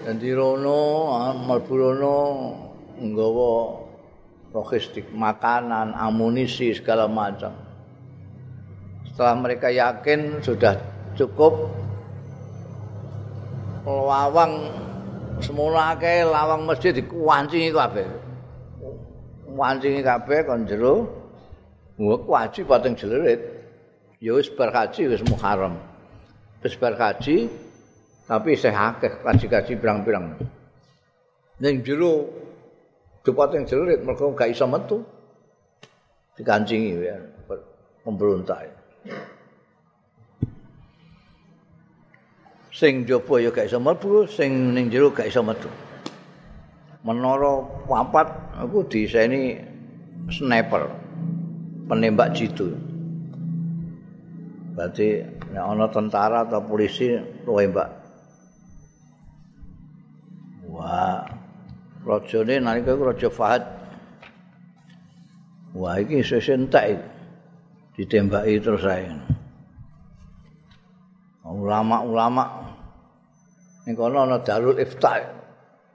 Dadi 0.00 0.32
rono 0.32 1.12
mlebu 1.44 1.74
rono 1.76 2.16
nggawa 2.96 3.79
logistik, 4.50 5.06
makanan, 5.14 5.94
amunisi 5.94 6.74
segala 6.74 7.06
macam. 7.06 7.54
Setelah 9.06 9.34
mereka 9.38 9.68
yakin 9.70 10.42
sudah 10.42 10.74
cukup 11.14 11.70
lawang 13.86 14.70
semula 15.42 15.96
akeh 15.96 16.26
lawang 16.26 16.66
masjid 16.66 16.94
dikuwancingi 16.94 17.70
kabeh. 17.70 18.06
Wancingi 19.50 20.00
kabeh 20.02 20.38
kon 20.46 20.66
jero 20.66 21.06
wajib 22.26 22.70
pateng 22.70 22.96
jelerit. 22.96 23.40
Ya 24.20 24.36
wis 24.36 24.52
bar 24.52 24.72
haji 24.72 25.10
wis 25.10 25.22
muharram. 25.24 25.80
Wis 26.60 26.76
bar 26.76 26.96
haji 26.96 27.48
tapi 28.30 28.54
saya 28.54 28.94
akeh 28.94 29.20
kaji-kaji 29.26 29.74
pirang-pirang. 29.80 30.38
Ning 31.58 31.82
jero 31.82 32.30
cepat 33.30 33.48
yang 33.54 33.64
jerit 33.64 34.02
mereka 34.02 34.26
gak 34.34 34.50
iso 34.50 34.66
metu. 34.66 34.98
Dikancingi 36.34 36.98
ya 36.98 37.16
pemberontak. 38.02 38.66
Sing 42.74 43.06
jopo 43.06 43.38
ya 43.38 43.54
gak 43.54 43.70
iso 43.70 43.78
mlebu, 43.78 44.26
sing 44.26 44.74
ning 44.74 44.90
jero 44.90 45.14
gak 45.14 45.30
iso 45.30 45.46
metu. 45.46 45.70
Menara 47.06 47.62
papat 47.86 48.28
aku 48.58 48.84
diseni 48.90 49.56
sniper 50.28 50.90
penembak 51.86 52.34
jitu. 52.34 52.74
Berarti 54.74 55.22
nek 55.54 55.64
ana 55.66 55.86
tentara 55.90 56.46
atau 56.46 56.62
polisi 56.62 57.18
tembak 57.44 58.00
Wah, 60.70 61.26
rajane 62.04 62.54
nalika 62.60 62.96
iku 62.96 63.04
raja 63.08 63.28
Fahad. 63.28 63.62
Wah, 65.70 66.02
iki 66.02 66.18
sesuk 66.24 66.66
entek 66.66 66.98
ditembaki 67.94 68.58
terus 68.58 68.82
ae. 68.88 69.06
Ulama-ulama 71.46 72.44
ning 73.86 73.94
kono 73.94 74.26
ana 74.26 74.42
Darul 74.42 74.78
Ifta. 74.78 75.18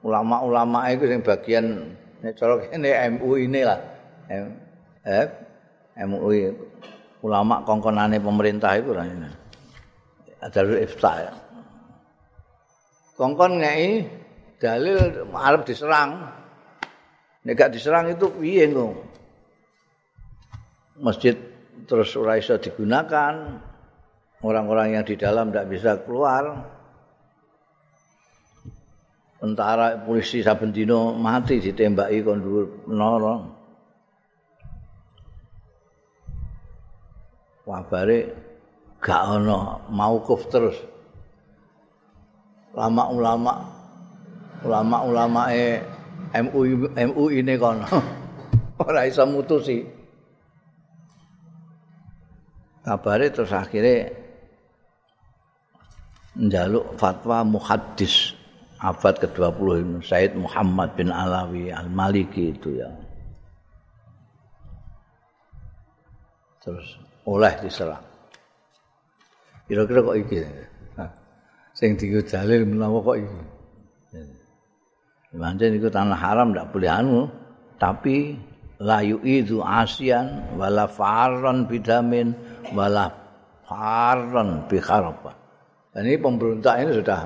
Ulama-ulama 0.00 0.88
iku 0.92 1.04
sing 1.08 1.20
bagian 1.20 1.96
nek 2.24 2.32
cara 2.36 2.60
kene 2.62 2.88
MUI 3.20 3.48
ini 3.48 3.60
lah. 3.64 3.80
Eh, 5.06 5.26
MUI 6.04 6.52
ulama 7.24 7.64
kongkonane 7.64 8.16
pemerintah 8.20 8.76
itu 8.80 8.92
lah 8.96 9.04
ini. 9.04 9.28
Darul 10.52 10.80
Ifta. 10.80 11.32
Kongkon 13.16 13.64
ngei 13.64 14.04
dalil 14.56 15.28
arep 15.32 15.62
diserang. 15.68 16.32
Nek 17.46 17.54
gak 17.54 17.72
diserang 17.72 18.10
itu 18.10 18.26
piye? 18.32 18.66
Masjid 20.98 21.36
terus 21.86 22.16
ora 22.16 22.40
iso 22.40 22.56
digunakan. 22.58 23.62
Orang-orang 24.44 25.00
yang 25.00 25.04
di 25.06 25.16
dalam 25.16 25.48
tidak 25.48 25.66
bisa 25.70 25.90
keluar. 26.04 26.74
Tentara 29.36 30.00
polisi 30.00 30.40
saben 30.40 30.72
dino 30.72 31.12
mati 31.12 31.60
ditembaki 31.60 32.24
kon 32.24 32.40
dhuwur 32.40 32.66
menara. 32.88 33.36
Wabare 37.66 38.18
gak 38.98 39.22
ana 39.38 39.80
maukuf 39.92 40.48
terus. 40.48 40.76
Lama-ulama 42.76 43.75
ulama-ulama 44.66 45.54
e 45.54 45.78
MUI 46.34 46.90
MUI 46.92 47.40
ini 47.40 47.54
kono. 47.54 47.86
Ora 48.86 49.06
iso 49.06 49.22
mutusi. 49.24 49.86
Kabare 52.82 53.30
terus 53.34 53.50
akhirnya 53.50 54.14
njaluk 56.38 56.94
fatwa 57.00 57.42
muhaddis 57.42 58.36
abad 58.78 59.16
ke-20 59.18 60.04
Said 60.04 60.36
Muhammad 60.36 60.94
bin 60.94 61.10
Alawi 61.10 61.72
Al-Maliki 61.72 62.54
itu 62.54 62.78
ya. 62.78 62.90
Terus 66.62 66.98
oleh 67.26 67.54
diserang. 67.62 68.02
Kira-kira 69.66 70.06
kok 70.06 70.18
iki? 70.18 70.38
Sing 71.74 71.98
dalil 71.98 72.62
menawa 72.70 73.02
kok 73.02 73.18
iki 73.18 73.55
Pancen 75.36 75.76
iku 75.76 75.92
tanah 75.92 76.16
haram 76.16 76.56
ndak 76.56 76.72
boleh 76.72 76.88
anu, 76.88 77.28
tapi 77.76 78.40
layu 78.80 79.20
itu 79.20 79.60
asian 79.60 80.56
wala 80.56 80.88
faron 80.88 81.68
bidamin 81.68 82.32
wala 82.72 83.12
faron 83.68 84.64
bikharapa. 84.64 85.32
Dan 85.92 86.08
ini 86.08 86.16
pemberontak 86.16 86.74
ini 86.80 86.92
sudah 86.96 87.20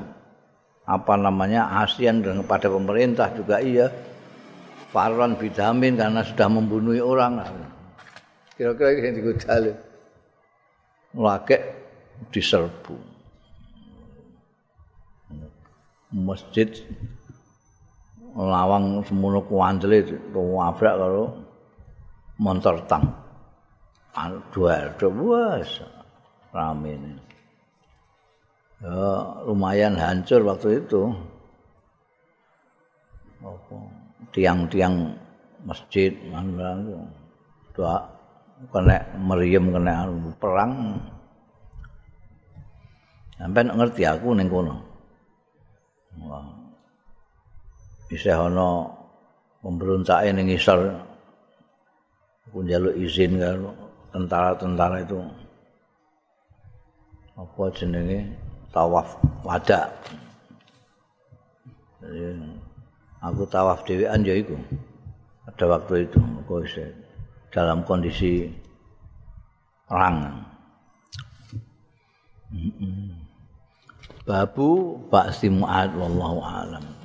apa 0.90 1.14
namanya 1.14 1.86
asian 1.86 2.18
dengan 2.18 2.42
pada 2.46 2.66
pemerintah 2.66 3.30
juga 3.34 3.62
iya 3.62 3.86
faron 4.90 5.38
bidamin 5.38 5.94
karena 5.94 6.26
sudah 6.26 6.48
membunuh 6.50 6.98
orang. 6.98 7.46
Kira-kira 8.58 8.90
ini 8.98 9.08
digudali. 9.22 9.72
Laki 11.14 11.56
diserbu. 12.30 12.94
Masjid 16.10 16.66
lawang 18.34 19.02
semono 19.06 19.42
kuandele 19.46 20.06
wabrak 20.34 20.94
karo 20.98 21.24
montor 22.38 22.76
tang. 22.86 23.04
Duel 24.50 24.90
wes 25.00 25.82
rame 26.50 26.90
ini. 26.98 27.12
Ya, 28.80 29.06
lumayan 29.46 29.94
hancur 29.94 30.42
waktu 30.42 30.82
itu. 30.82 31.14
tiang-tiang 34.30 35.16
masjid 35.64 36.12
mana 36.28 36.76
doa 37.72 38.04
kena 38.68 39.00
meriam 39.16 39.72
kena 39.72 40.04
perang 40.36 41.00
sampai 43.40 43.64
ngerti 43.64 44.04
aku 44.04 44.36
ning 44.36 44.52
kono 44.52 44.76
wah 46.28 46.59
bisa 48.10 48.34
ana 48.34 48.90
pemberontake 49.62 50.34
ning 50.34 50.50
isor 50.50 50.98
aku 52.50 52.66
njaluk 52.66 52.98
izin 52.98 53.38
karo 53.38 53.70
tentara-tentara 54.10 55.06
itu. 55.06 55.22
Apa 57.38 57.70
jenenge? 57.70 58.26
Tawaf 58.74 59.18
wada 59.46 59.90
aku 63.22 63.42
tawaf 63.46 63.86
dhewean 63.86 64.26
ya 64.26 64.34
iku. 64.34 64.58
Pada 65.46 65.64
waktu 65.78 66.10
itu 66.10 66.18
aku 66.18 66.66
dalam 67.54 67.86
kondisi 67.86 68.50
perang. 69.86 70.46
Babu 74.26 74.98
ba'si 75.10 75.50
mu'ad 75.50 75.94
wallahu 75.94 76.38
alam 76.42 76.99